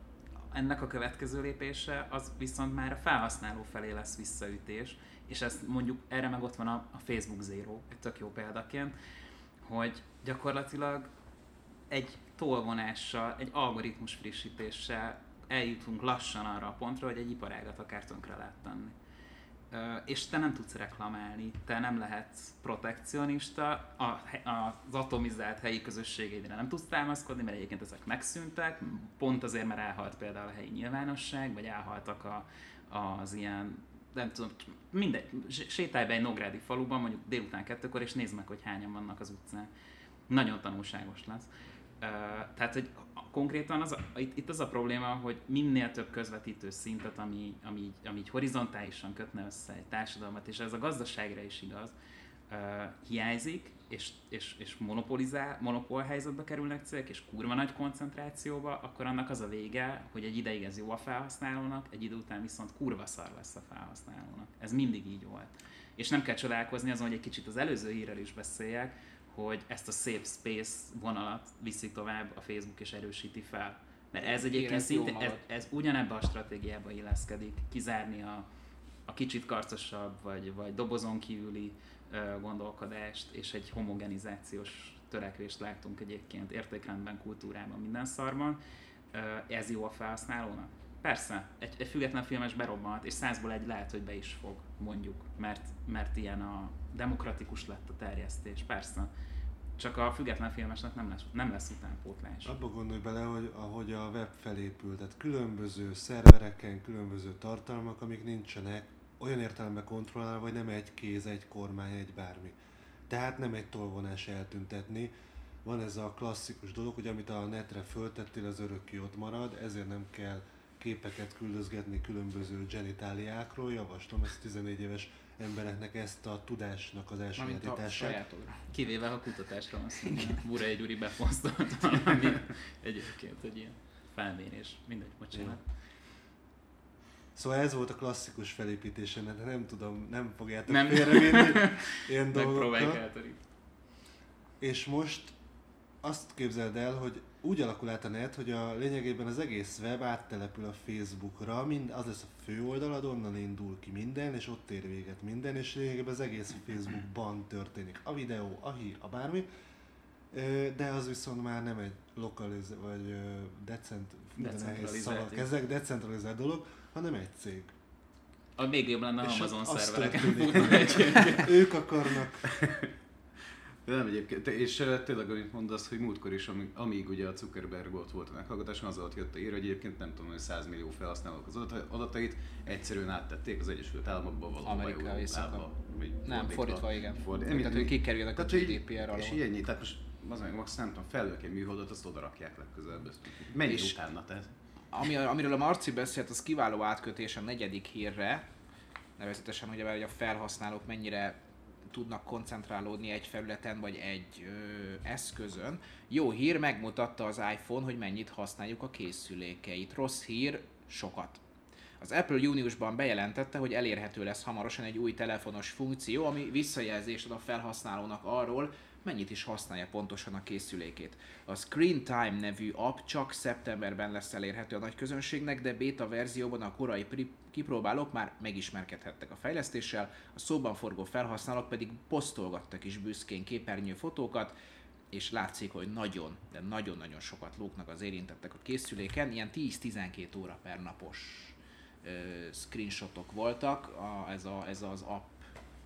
[0.53, 6.01] ennek a következő lépése az viszont már a felhasználó felé lesz visszaütés, és ezt mondjuk
[6.09, 8.95] erre meg ott van a, a Facebook Zero, egy tök jó példaként,
[9.61, 11.09] hogy gyakorlatilag
[11.89, 15.21] egy tolvonással, egy algoritmus frissítéssel
[15.53, 18.91] eljutunk lassan arra a pontra, hogy egy iparágat akár tönkre lehet tenni.
[20.05, 23.95] És te nem tudsz reklamálni, te nem lehetsz protekcionista,
[24.45, 28.81] az atomizált helyi közösségeidre nem tudsz támaszkodni, mert egyébként ezek megszűntek,
[29.19, 32.47] pont azért, mert elhalt például a helyi nyilvánosság, vagy elhaltak a,
[33.23, 34.51] az ilyen nem tudom,
[34.91, 39.21] mindegy, sétálj be egy Nográdi faluban, mondjuk délután kettőkor, és nézd meg, hogy hányan vannak
[39.21, 39.69] az utcán.
[40.27, 41.45] Nagyon tanulságos lesz.
[42.55, 42.89] Tehát, hogy
[43.31, 47.93] konkrétan az a, itt, itt az a probléma, hogy minél több közvetítő szintet, ami, ami,
[48.05, 51.93] ami így horizontálisan kötne össze egy társadalmat, és ez a gazdaságra is igaz,
[52.51, 52.59] uh,
[53.09, 59.31] hiányzik, és, és, és monopolizál, monopól helyzetbe kerülnek cégek, és kurva nagy koncentrációba, akkor annak
[59.31, 63.07] az a vége, hogy egy ideig ez jó a felhasználónak, egy idő után viszont kurva
[63.07, 64.49] szar lesz a felhasználónak.
[64.59, 65.49] Ez mindig így volt.
[65.95, 68.97] És nem kell csodálkozni azon, hogy egy kicsit az előző hírrel is beszéljek,
[69.35, 73.81] hogy ezt a safe space vonalat viszi tovább a Facebook és erősíti fel.
[74.11, 78.45] Mert ez egyébként szinte, ez, ez ugyanebbe a stratégiába illeszkedik, kizárni a,
[79.05, 81.73] a kicsit karcosabb, vagy, vagy dobozon kívüli
[82.41, 88.61] gondolkodást, és egy homogenizációs törekvést látunk egyébként értékrendben, kultúrában, minden szarban.
[89.47, 90.69] Ez jó a felhasználónak?
[91.03, 95.23] Persze, egy, egy független filmes berobbant, és százból egy lehet, hogy be is fog, mondjuk,
[95.37, 99.09] mert, mert ilyen a demokratikus lett a terjesztés, persze.
[99.77, 102.47] Csak a független filmesnek nem lesz, nem lesz utánpótlás.
[102.47, 108.87] Abba gondolj bele, hogy ahogy a web felépült, tehát különböző szervereken, különböző tartalmak, amik nincsenek
[109.19, 112.53] olyan értelemben kontrollálva, hogy nem egy kéz, egy kormány, egy bármi.
[113.07, 115.13] Tehát nem egy tolvonás eltüntetni.
[115.63, 119.89] Van ez a klasszikus dolog, hogy amit a netre föltettél, az örökké ott marad, ezért
[119.89, 120.43] nem kell
[120.83, 123.73] képeket küldözgetni különböző genitáliákról.
[123.73, 128.35] Javaslom ezt 14 éves embereknek ezt a tudásnak az elsajátítását.
[128.71, 130.09] Kivéve a kutatásra van szó.
[130.45, 132.27] Bura egy úri befosztolt valami
[132.81, 133.73] egyébként egy ilyen
[134.15, 134.77] felmérés.
[134.87, 135.59] Mindegy, bocsánat.
[137.33, 140.89] Szóval ez volt a klasszikus felépítése, de nem tudom, nem fogjátok nem.
[140.89, 141.51] félrevinni
[142.09, 143.13] ilyen dolgokkal.
[144.59, 145.23] És most
[146.01, 150.03] azt képzeld el, hogy úgy alakul át a net, hogy a lényegében az egész web
[150.03, 154.71] áttelepül a Facebookra, mind, az lesz a fő oldalad, onnan indul ki minden, és ott
[154.71, 158.01] ér véget minden, és lényegében az egész Facebookban történik.
[158.03, 159.49] A videó, a hír, a bármi,
[160.77, 163.17] de az viszont már nem egy lokaliz vagy
[163.65, 167.63] decent, decentralizált, ezek decentralizált dolog, hanem egy cég.
[168.57, 170.41] A még jobb lenne Amazon szervereken
[171.49, 172.41] Ők akarnak
[173.85, 178.11] nem egyébként, és tényleg amit mondasz, hogy múltkor is, amíg, amíg ugye a Zuckerberg ott
[178.11, 180.91] volt a meghallgatáson, az alatt jött a ír, hogy egyébként nem tudom, hogy 100 millió
[180.91, 181.57] felhasználók az
[181.89, 185.73] adatait egyszerűen áttették az Egyesült Államokba, valahol Amerika Európába.
[186.27, 187.15] Nem, fordítva, igen.
[187.15, 187.57] Fordítva.
[187.57, 189.19] Tehát, hogy kikerülnek a GDPR alól.
[189.19, 189.97] És így ennyi, tehát most
[190.29, 193.11] az meg max nem tudom, felülök egy műholdat, azt oda rakják legközelebb.
[193.53, 194.49] Mennyi és utána, tehát?
[194.91, 198.49] Ami, amiről a Marci beszélt, az kiváló átkötés a negyedik hírre,
[199.19, 201.41] nevezetesen ugye, hogy a felhasználók mennyire
[201.93, 205.81] tudnak koncentrálódni egy felületen vagy egy ö, eszközön.
[206.09, 209.95] Jó hír, megmutatta az iPhone, hogy mennyit használjuk a készülékeit.
[209.95, 211.41] Rossz hír, sokat.
[212.01, 217.33] Az Apple júniusban bejelentette, hogy elérhető lesz hamarosan egy új telefonos funkció, ami visszajelzést ad
[217.33, 218.75] a felhasználónak arról,
[219.05, 221.17] mennyit is használja pontosan a készülékét.
[221.45, 226.63] A Screen Time nevű app csak szeptemberben lesz elérhető a nagy közönségnek, de beta verzióban
[226.63, 227.07] a korai
[227.51, 234.55] kipróbálók már megismerkedhettek a fejlesztéssel, a szóban forgó felhasználók pedig posztolgattak is büszkén képernyő fotókat,
[235.11, 240.59] és látszik, hogy nagyon, de nagyon-nagyon sokat lóknak az érintettek a készüléken, ilyen 10-12 óra
[240.63, 241.53] per napos
[242.05, 242.11] ö,
[242.53, 245.25] screenshotok voltak, a, ez, a, ez az app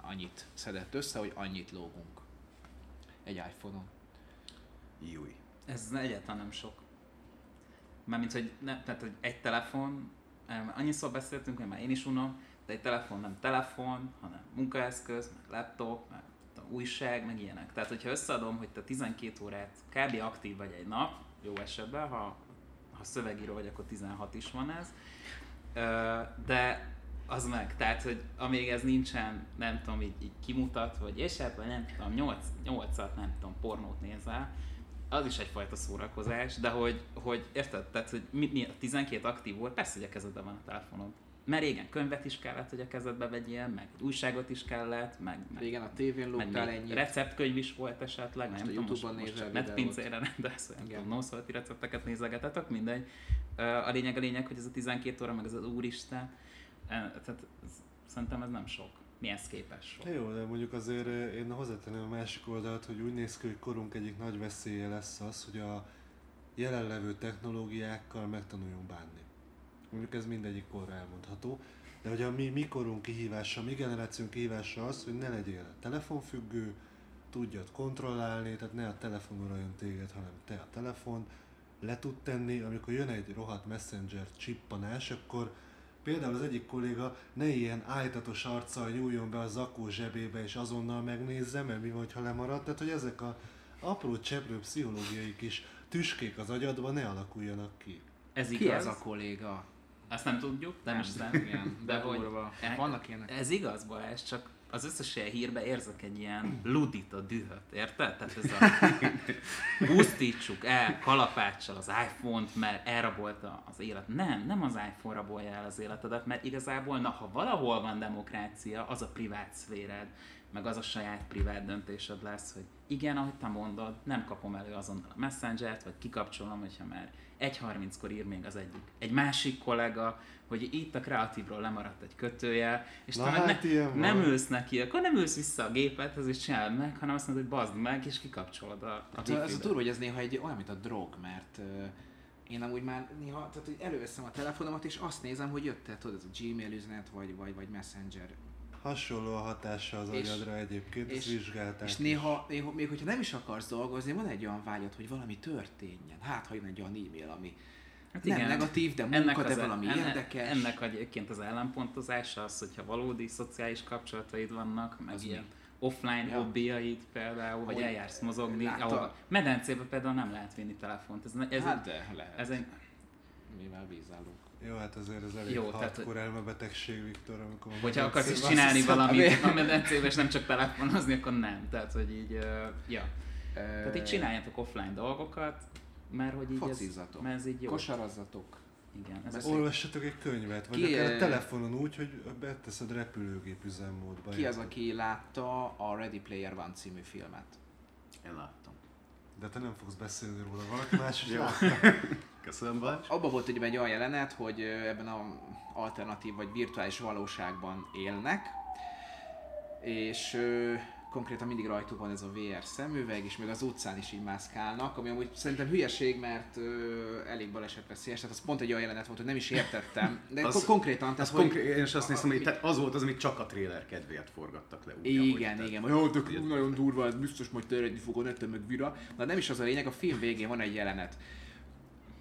[0.00, 2.20] annyit szedett össze, hogy annyit lógunk
[3.26, 3.84] egy iPhone-on.
[5.00, 5.34] Júj.
[5.66, 6.82] Ez egyáltalán nem sok.
[8.04, 10.10] Mármint, hogy, ne, tehát, hogy egy telefon,
[10.76, 15.50] annyiszor beszéltünk, hogy már én is unom, de egy telefon nem telefon, hanem munkaeszköz, meg
[15.50, 16.22] laptop, meg
[16.68, 17.72] újság, meg ilyenek.
[17.72, 20.20] Tehát, hogyha összeadom, hogy te 12 órát kb.
[20.20, 21.12] aktív vagy egy nap,
[21.42, 22.36] jó esetben, ha,
[22.92, 24.92] ha szövegíró vagy, akkor 16 is van ez,
[26.46, 26.94] de
[27.26, 31.56] az meg, tehát, hogy amíg ez nincsen, nem tudom, így, így kimutat, vagy és hát,
[31.56, 34.50] vagy nem tudom, 8, 8 nem tudom, pornót nézel,
[35.08, 39.56] az is egyfajta szórakozás, de hogy, hogy érted, tehát, hogy mi, mi a 12 aktív
[39.56, 41.12] volt, persze, hogy a kezedben van a telefonod.
[41.44, 45.62] Mert régen könyvet is kellett, hogy a kezedbe vegyél, meg újságot is kellett, meg, meg
[45.62, 46.94] régen a tévén lógtál ennyi.
[46.94, 52.04] Receptkönyv is volt esetleg, most nem tudom, most, most netpincére rendelsz, nem tudom, nószolati recepteket
[52.04, 53.06] nézegetetek, mindegy.
[53.56, 56.30] A lényeg a lényeg, hogy ez a 12 óra, meg ez az úristen,
[56.88, 57.70] tehát ez,
[58.06, 58.90] szerintem ez nem sok.
[59.18, 60.14] Mihez képes sok.
[60.14, 63.94] Jó, de mondjuk azért én hozzátenném a másik oldalt, hogy úgy néz ki, hogy korunk
[63.94, 65.86] egyik nagy veszélye lesz az, hogy a
[66.54, 69.20] jelenlevő technológiákkal megtanuljunk bánni.
[69.90, 71.60] Mondjuk ez mindegyik korra elmondható.
[72.02, 76.74] De hogy a mi, mi korunk kihívása, mi generációnk kihívása az, hogy ne legyél telefonfüggő,
[77.30, 81.26] tudjad kontrollálni, tehát ne a telefon uraljon téged, hanem te a telefon,
[81.80, 85.52] le tud tenni, amikor jön egy rohadt messenger csippanás, akkor
[86.06, 91.02] Például az egyik kolléga ne ilyen ájtatos arccal nyúljon be a zakó zsebébe és azonnal
[91.02, 92.62] megnézze, mert mi vagy, ha lemarad.
[92.62, 93.36] Tehát, hogy ezek a
[93.80, 98.00] apró cseprő pszichológiai kis tüskék az agyadban ne alakuljanak ki.
[98.32, 98.66] Ez igaz?
[98.66, 99.64] Ki ez a kolléga?
[100.08, 102.20] Ezt nem tudjuk, nem, nem, nem igen, de, de hogy
[102.60, 103.30] e, vannak ilyenek.
[103.30, 108.16] Ez igaz, Balázs, csak az összes ilyen hírbe érzek egy ilyen ludit a dühöt, érted?
[108.16, 108.86] Tehát ez a
[109.94, 114.08] pusztítsuk el kalapáccsal az iPhone-t, mert elrabolta az élet.
[114.08, 118.86] Nem, nem az iPhone rabolja el az életedet, mert igazából, na, ha valahol van demokrácia,
[118.86, 120.06] az a privát szféred.
[120.50, 124.72] meg az a saját privát döntésed lesz, hogy igen, ahogy te mondod, nem kapom elő
[124.72, 127.10] azonnal a messengert, vagy kikapcsolom, hogyha már
[127.40, 128.82] 1.30-kor ír még az egyik.
[128.98, 133.64] Egy másik kollega, hogy itt a kreatívról lemaradt egy kötője, és Na te meg hát
[133.64, 133.98] ilyen van.
[133.98, 137.44] nem ülsz neki, akkor nem ülsz vissza a gépethez, és csinálod meg, hanem azt mondod,
[137.44, 140.40] hogy bazd meg, és kikapcsolod a, a Hát ez a durva, hogy ez néha egy
[140.42, 141.84] olyan, mint a drog, mert ö,
[142.48, 146.16] én amúgy már néha, tehát hogy előveszem a telefonomat, és azt nézem, hogy jött-e, tudod,
[146.16, 148.28] ez a Gmail üzenet, vagy, vagy, vagy Messenger.
[148.86, 153.04] Hasonló a hatása az És- agyadra egyébként, ezt és- vizsgálták És néha, néha, még hogyha
[153.04, 156.18] nem is akarsz dolgozni, van egy olyan vágyad, hogy valami történjen.
[156.20, 157.56] Hát, ha jön egy olyan e-mail, ami
[158.12, 158.48] Hát nem igen.
[158.48, 160.48] negatív, de munka, de az- valami enne- érdekes.
[160.48, 165.48] Ennek egyébként az ellenpontozása az, hogyha valódi szociális kapcsolataid vannak, meg Az ilyen mi?
[165.78, 166.36] offline Ja.
[166.36, 171.24] hobbiaid például, vagy Hogy eljársz mozogni, látta- ahol medencébe például nem lehet vinni telefont.
[171.24, 172.38] Ez, ez, hát egy, de lehet.
[172.38, 172.64] ez egy,
[173.62, 174.36] Mivel vízállunk.
[174.68, 177.72] Jó, hát azért ez elég Jó, tehát- elmebetegség, Viktor, amikor...
[177.72, 181.68] a hogyha akarsz is csinálni valamit hiszem, a medencébe, és nem csak telefonozni, akkor nem.
[181.70, 183.08] Tehát, hogy így, uh, ja.
[183.54, 185.62] Tehát így csináljátok offline dolgokat,
[186.10, 187.22] mert hogy így ez, Focizzatok.
[187.22, 187.70] mert ez így jó.
[187.70, 188.56] Kosarazzatok.
[189.04, 189.46] Igen, ez.
[189.46, 192.08] Olvassatok egy könyvet, vagy Ki, akár a telefonon úgy, hogy
[192.40, 194.30] beteszed repülőgép üzemmódba.
[194.30, 197.46] Ki az, aki látta a Ready Player One című filmet?
[198.26, 198.65] Én láttam.
[199.40, 201.42] De te nem fogsz beszélni róla, valaki más is Jó.
[202.46, 203.08] Köszönöm, Balázs.
[203.08, 205.24] Abban volt ugye egy olyan jelenet, hogy ebben a
[205.74, 208.46] alternatív vagy virtuális valóságban élnek,
[209.80, 210.36] és
[211.16, 214.96] konkrétan mindig rajtuk van ez a VR szemüveg, és még az utcán is így mászkálnak,
[214.96, 219.18] ami amúgy szerintem hülyeség, mert ö, elég balesetveszélyes, tehát az pont egy olyan jelenet volt,
[219.18, 221.40] hogy nem is értettem, de Az- konkrétan, tehát Az hogy...
[221.40, 223.86] konkrét, én is azt a- néztem, hogy tehát az volt az, amit csak a trailer
[223.86, 224.94] kedvéért forgattak le.
[224.98, 228.66] Úgy, Igen, igen, jó, de nagyon durva, ez biztos majd terjedni fog a neten meg
[228.66, 228.96] vira.
[229.16, 231.16] Na nem is az a lényeg, a film végén van egy jelenet.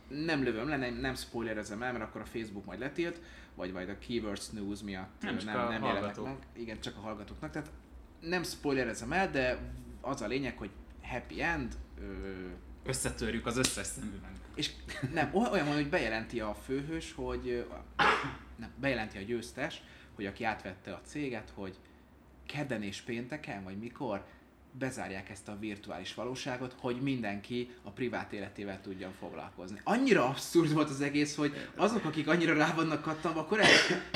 [0.07, 3.21] Nem lövöm le, nem, nem spoilerezem el, mert akkor a Facebook majd letilt,
[3.55, 6.35] vagy majd a Keywords News miatt Nem nem, nem jelennek meg.
[6.53, 7.51] Igen, csak a hallgatóknak.
[7.51, 7.69] Tehát
[8.19, 9.57] nem spoilerezem el, de
[10.01, 10.69] az a lényeg, hogy
[11.01, 12.47] happy end, ö,
[12.85, 14.31] Összetörjük az összes szemüveg.
[14.55, 14.71] és
[15.13, 17.67] nem, oly- olyan van, hogy bejelenti a főhős, hogy
[18.55, 19.81] nem, bejelenti a győztes,
[20.15, 21.75] hogy aki átvette a céget, hogy
[22.45, 24.25] kedden és pénteken, vagy mikor
[24.79, 29.79] bezárják ezt a virtuális valóságot, hogy mindenki a privát életével tudjon foglalkozni.
[29.83, 33.69] Annyira abszurd volt az egész, hogy azok, akik annyira rá vannak kattanva, akkor el,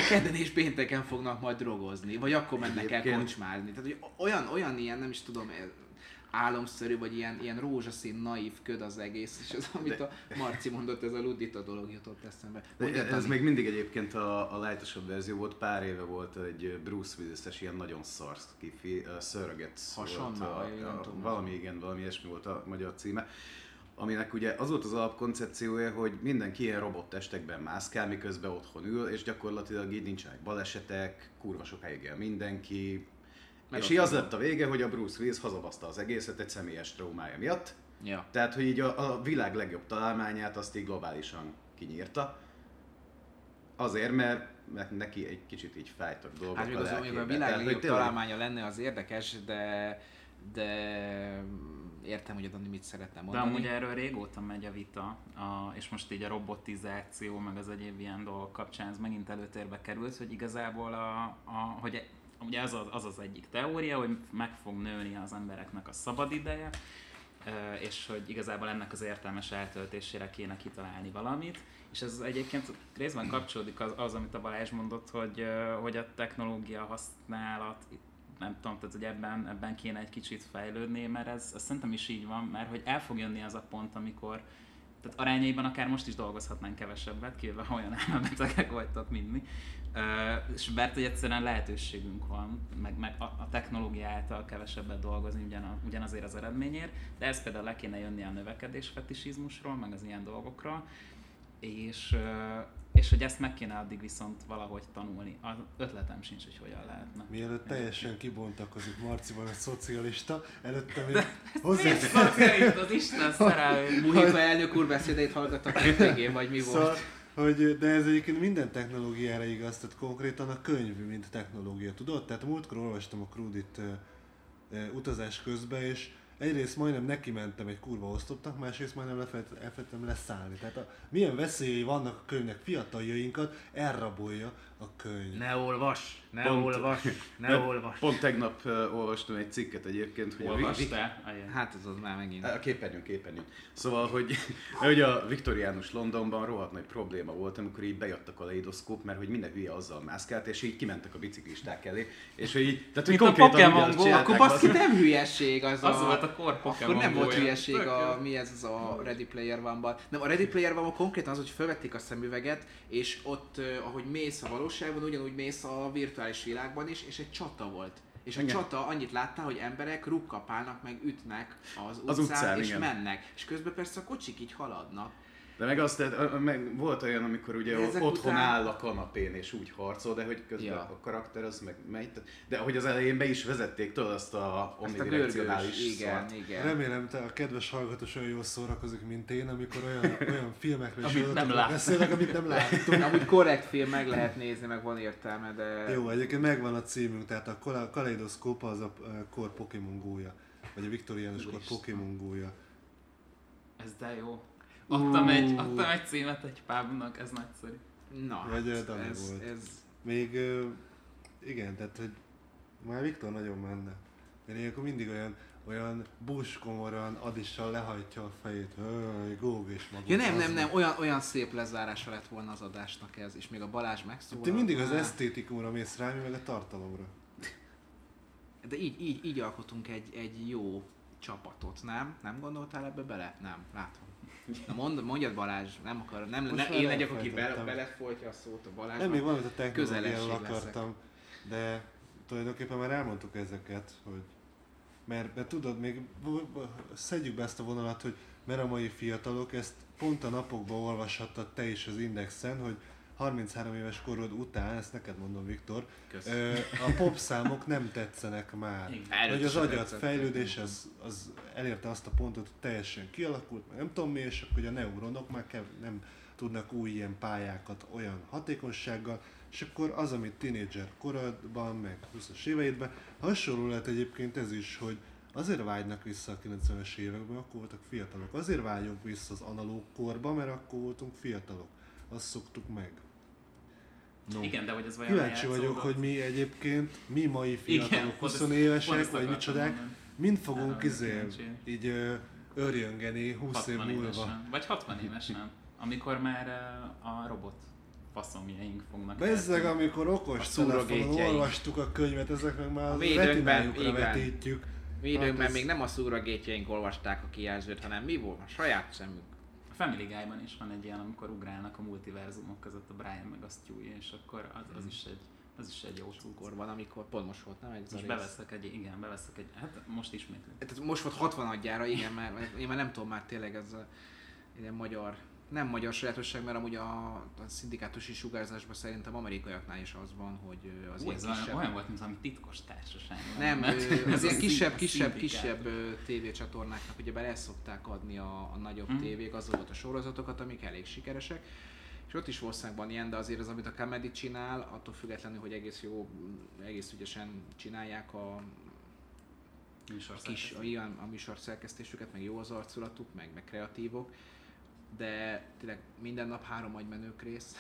[0.10, 3.70] kedden és pénteken fognak majd drogozni, vagy akkor mennek el koncsmázni.
[3.70, 5.52] Tehát, hogy olyan, olyan ilyen, nem is tudom,
[6.32, 11.04] álomszerű, vagy ilyen, ilyen rózsaszín, naív köd az egész, és az, amit a Marci mondott,
[11.04, 12.60] ez a ludita dolog jutott eszembe.
[12.78, 13.28] De Mondjad, ez Dani.
[13.28, 17.76] még mindig egyébként a, a lightosabb verzió volt, pár éve volt egy Bruce Willis-es ilyen
[17.76, 21.22] nagyon szar kifi, uh, Surrogates Hasonló, volt, a, a, tudom.
[21.22, 23.28] valami igen, valami ilyesmi volt a magyar címe
[24.00, 29.24] aminek ugye az volt az alapkoncepciója, hogy mindenki ilyen robottestekben mászkál, miközben otthon ül, és
[29.24, 33.08] gyakorlatilag így nincsenek balesetek, kurva sokáig él mindenki,
[33.70, 36.50] Meg és így az lett a vége, hogy a Bruce Willis hazabaszta az egészet egy
[36.50, 38.26] személyes traumája miatt, Ja.
[38.32, 42.38] tehát, hogy így a, a világ legjobb találmányát azt így globálisan kinyírta.
[43.76, 47.26] Azért, mert, mert neki egy kicsit így fájtak dolgok Hát a még az mondjuk a
[47.26, 50.02] világ Tehát, hogy legjobb találmánya lenne az érdekes, de,
[50.54, 51.44] de
[52.04, 53.48] értem, hogy a Dani mit szeretne De mondani.
[53.50, 58.00] amúgy erről régóta megy a vita, a, és most így a robotizáció, meg az egyéb
[58.00, 62.08] ilyen dolgok kapcsán ez megint előtérbe került, hogy igazából a, a hogy
[62.46, 66.70] ugye az az, az az egyik teória, hogy meg fog nőni az embereknek a szabadideje,
[67.80, 71.60] és hogy igazából ennek az értelmes eltöltésére kéne kitalálni valamit,
[71.92, 75.46] és ez egyébként részben kapcsolódik az, az amit a Balázs mondott, hogy,
[75.82, 77.86] hogy a technológia használat
[78.40, 82.08] nem tudom, tehát hogy ebben, ebben kéne egy kicsit fejlődni, mert ez, ez szerintem is
[82.08, 84.42] így van, mert hogy el fog jönni az a pont, amikor
[85.02, 89.44] tehát arányaiban akár most is dolgozhatnánk kevesebbet, kivéve ha olyan elmebetegek vagytok, mint mi.
[90.54, 95.80] És mert hogy egyszerűen lehetőségünk van, meg, meg a, a technológia által kevesebbet dolgozni ugyan,
[95.86, 100.24] ugyanazért az eredményért, de ez például le kéne jönni a növekedés fetisizmusról, meg az ilyen
[100.24, 100.88] dolgokról,
[101.60, 102.16] és,
[102.94, 105.38] és hogy ezt meg kéne addig viszont valahogy tanulni.
[105.42, 107.26] Az ötletem sincs, hogy hogyan lehetne.
[107.30, 111.18] Mielőtt teljesen kibontakozik Marciban a szocialista, előtte még
[111.62, 111.84] hozzá...
[111.84, 114.02] Miért szocialista az Isten szerelő?
[114.06, 117.00] Muhika elnök úr beszédeit hallgattak a végén, vagy mi Szóval, volt?
[117.34, 122.26] hogy, de ez egyébként minden technológiára igaz, tehát konkrétan a könyv, mint technológia, tudod?
[122.26, 123.86] Tehát múltkor olvastam a Krudit uh,
[124.72, 126.10] uh, utazás közben, és
[126.40, 130.56] egyrészt majdnem neki mentem egy kurva osztopnak, másrészt majdnem elfelejtettem leszállni.
[130.56, 135.38] Tehát a, milyen veszélyei vannak a könyvnek, fiataljainkat elrabolja a könyv.
[135.38, 137.02] Ne olvas, ne Pont- olvas,
[137.38, 138.00] ne olvas.
[138.00, 141.22] Pont tegnap uh, olvastam egy cikket egyébként, hogy a, Olvastál?
[141.26, 141.48] Ajaj.
[141.54, 142.46] Hát ez az már megint.
[142.46, 143.46] a képernyőn, képernyőn.
[143.74, 144.36] Szóval, hogy,
[144.74, 149.28] hogy a viktoriánus Londonban rohadt nagy probléma volt, amikor így bejött a kaleidoszkóp, mert hogy
[149.28, 153.20] minden hülye azzal mászkált, és így kimentek a biciklisták elé, és hogy így, tehát hogy
[153.20, 156.06] Mint a konkrétan Pokémon ugyanazt Go, csinálták, Akkor baszki, nem hülyeség az, Az a...
[156.06, 159.60] volt a kor Pokémon Akkor nem volt hülyeség a, mi ez az a Ready Player
[159.60, 159.96] One-ban.
[160.10, 164.44] Nem, a Ready Player One-ban konkrétan az, hogy felvették a szemüveget, és ott, ahogy mész
[164.44, 167.98] a valóságban, ugyanúgy mész a virtuális világban is, és egy csata volt.
[168.24, 168.56] És a Igen.
[168.56, 171.58] csata annyit látta, hogy emberek rukkapálnak, meg ütnek
[171.90, 172.80] az utcán, Az utcán, és igen.
[172.80, 173.32] mennek.
[173.36, 175.12] És közben persze a kocsik így haladnak.
[175.60, 179.34] De meg azt, tehát, meg volt olyan, amikor ugye ezek otthon után- áll a kanapén
[179.34, 180.80] és úgy harcol, de hogy közben Ja.
[180.80, 182.10] a karakter az meg megy.
[182.48, 186.32] De hogy az elején be is vezették tudod azt a omnidirekcionális igen, szart.
[186.36, 186.64] igen.
[186.64, 191.16] Remélem, te a kedves hallgatós olyan jól szórakozik, mint én, amikor olyan, olyan filmekről és
[191.16, 193.04] Amit nem beszélek, amit nem látunk.
[193.04, 195.92] Amúgy korrekt film, meg lehet nézni, meg van értelme, de...
[195.94, 198.94] Jó, egyébként megvan a címünk, tehát a Kala- Kaleidoszkóp az a
[199.30, 200.34] kor Pokémon Go-ja.
[200.76, 201.60] Vagy a viktoriánus kor.
[201.68, 202.52] Pokémon Go-ja.
[203.84, 204.44] Ez de jó.
[204.90, 207.78] Adtam egy, adtam egy címet egy pubnak, ez nagyszerű.
[208.28, 209.42] Na, Vagy, hát, ez, volt.
[209.44, 209.70] ez,
[210.02, 210.40] Még,
[211.40, 212.12] igen, tehát, hogy
[212.82, 213.96] már Viktor nagyon menne.
[214.46, 215.36] Mert ilyenkor mindig olyan,
[215.66, 218.76] olyan buskomoran adissal lehajtja a fejét.
[219.40, 220.10] Góg és maguk.
[220.10, 223.62] Ja nem, nem, nem, olyan, olyan szép lezárása lett volna az adásnak ez, és még
[223.62, 224.44] a Balázs megszólal.
[224.44, 227.04] Te mindig az esztétikumra mész rá, mi meg a tartalomra.
[228.68, 230.84] De így, így, így alkotunk egy, egy jó
[231.20, 232.16] csapatot, nem?
[232.22, 233.38] Nem gondoltál ebbe bele?
[233.42, 234.09] Nem, látom.
[234.68, 237.66] Na mond, mondjad Balázs, nem akar, nem, ne, én legyek, aki elfelejtettem.
[237.66, 239.00] be, belefolytja a szót a Balázs.
[239.00, 240.50] Nem, még valamit a technológiáról leszek.
[240.50, 240.96] akartam,
[241.50, 241.86] de
[242.28, 244.22] tulajdonképpen már elmondtuk ezeket, hogy
[245.06, 246.02] mert, mert tudod, még
[246.94, 251.54] szedjük be ezt a vonalat, hogy mert a mai fiatalok ezt pont a napokban olvashattad
[251.54, 252.78] te is az Indexen, hogy
[253.20, 255.86] 33 éves korod után, ezt neked mondom Viktor,
[256.26, 256.54] ö,
[256.88, 258.92] a popszámok nem tetszenek már.
[258.94, 259.30] Igen.
[259.30, 260.00] Hogy az tetszett.
[260.00, 264.42] fejlődés az, az elérte azt a pontot, hogy teljesen kialakult, meg nem tudom mi, és
[264.42, 266.04] akkor hogy a neuronok már kev, nem
[266.36, 272.92] tudnak új ilyen pályákat olyan hatékonysággal, és akkor az, amit tinédzser korodban, meg 20-as éveidben,
[273.20, 274.98] hasonló lehet egyébként ez is, hogy
[275.34, 278.34] azért vágynak vissza a 90-es években, akkor voltak fiatalok.
[278.34, 281.68] Azért vágyunk vissza az analóg korba, mert akkor voltunk fiatalok.
[282.10, 282.92] Azt szoktuk meg.
[284.34, 284.44] No.
[284.44, 288.18] Igen, de hogy ez vajon Kíváncsi vagyok, hogy mi egyébként, mi mai fiatalok, Igen, 20
[288.20, 289.96] pont ezt- pont évesek, vagy micsodák, mondani.
[290.16, 291.28] mind fogunk izé,
[291.66, 292.14] így ö,
[292.56, 294.04] örjöngeni 20 év 60 múlva.
[294.04, 294.48] évesen.
[294.52, 295.50] Vagy 60 évesen.
[295.80, 296.48] Amikor már
[297.02, 297.54] a robot
[298.14, 303.82] faszomjaink fognak Bezzeg, amikor okos telefonon olvastuk a könyvet, ezek meg már A védőnkben, retinájukra
[303.82, 303.94] igen.
[303.94, 304.66] vetítjük.
[305.02, 308.40] Mi időnkben Hát ez- még nem a szúragétjeink olvasták a kijelzőt, hanem mi volt?
[308.46, 309.22] A saját szemünk.
[309.80, 313.48] Family Guy-ban is van egy ilyen, amikor ugrálnak a multiverzumok között a Brian meg a
[313.50, 315.20] Stewie, és akkor az, az is egy
[315.56, 316.14] az is egy jó.
[316.36, 317.72] Akkor van, amikor pont most volt, nem?
[317.72, 320.58] A Most beveszek egy, igen, beveszek egy, hát most ismétlem.
[320.58, 323.88] Tehát most volt 60 adjára, igen, mert én már nem tudom már tényleg ez a
[324.60, 325.16] ilyen magyar,
[325.50, 330.72] nem magyar sajátosság, mert amúgy a, a szindikátusi sugárzásban szerintem amerikaiaknál is az van, hogy
[330.96, 331.56] az Ú, ilyen ez olyan, kisebb...
[331.56, 333.18] olyan volt, mint valami titkos társaság.
[333.38, 335.68] Nem, ez az ilyen kisebb, kisebb, kisebb
[336.06, 339.02] tévécsatornáknak ugye el szokták adni a, a nagyobb Mhm.
[339.02, 341.46] tévék azokat a sorozatokat, amik elég sikeresek.
[342.08, 345.54] És ott is országban ilyen, de azért az, amit a Comedy csinál, attól függetlenül, hogy
[345.54, 346.10] egész jó,
[346.66, 353.30] egész ügyesen csinálják a, a kis, a, a műsor szerkesztésüket, meg jó az arculatuk, meg,
[353.34, 354.12] meg kreatívok,
[354.98, 357.56] de tényleg minden nap három agymenők rész.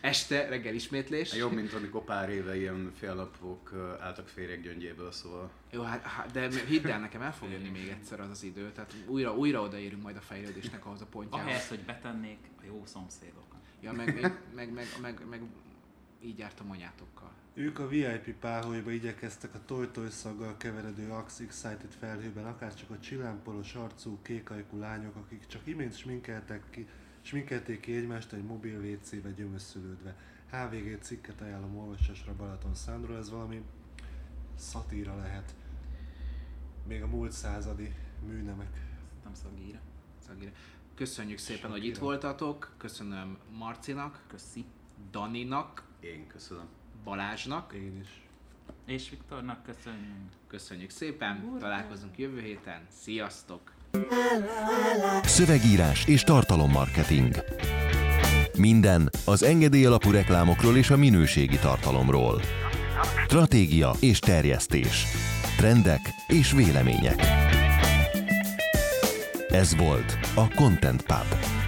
[0.00, 1.34] Este, reggel ismétlés.
[1.34, 6.50] Jobb, mint amikor pár éve ilyen féllapok álltak férjek gyöngyéből, szóval Jó, hát, hát, de
[6.66, 10.02] hidd el, nekem el fog jönni még egyszer az az idő, tehát újra, újra odaérünk
[10.02, 11.46] majd a fejlődésnek ahhoz a pontjához.
[11.46, 13.60] Ahelyett, hogy betennék a jó szomszédokat.
[13.80, 15.42] Ja, meg, meg, meg, meg, meg, meg,
[16.22, 17.32] így jártam anyátokkal.
[17.60, 22.98] Ők a VIP páholyba igyekeztek a toj szaggal keveredő Axe Excited felhőben, akár csak a
[22.98, 26.88] csillámporos arcú, kékajkú lányok, akik csak imént sminkeltek ki,
[27.22, 30.16] sminkelték ki egymást egy mobil WC-be gyömöszölődve.
[30.50, 33.62] HVG cikket ajánlom olvasásra Balaton Szándról, ez valami
[34.54, 35.54] szatíra lehet.
[36.86, 37.94] Még a múlt századi
[38.26, 38.80] műnemek.
[39.24, 39.78] Nem szagíra.
[40.26, 40.52] Szagire.
[40.94, 41.94] Köszönjük szépen, hogy Szagire.
[41.94, 42.74] itt voltatok.
[42.76, 44.64] Köszönöm Marcinak, Köszi.
[45.10, 46.79] Daninak, én köszönöm.
[47.04, 47.72] Balázsnak.
[47.74, 48.08] Én is.
[48.86, 50.30] És Viktornak köszönjük.
[50.48, 52.80] Köszönjük szépen, találkozunk jövő héten.
[53.02, 53.72] Sziasztok!
[55.22, 57.34] Szövegírás és tartalommarketing.
[58.58, 62.40] Minden az engedély alapú reklámokról és a minőségi tartalomról.
[63.24, 65.04] Stratégia és terjesztés.
[65.56, 67.20] Trendek és vélemények.
[69.48, 71.59] Ez volt a Content Pub.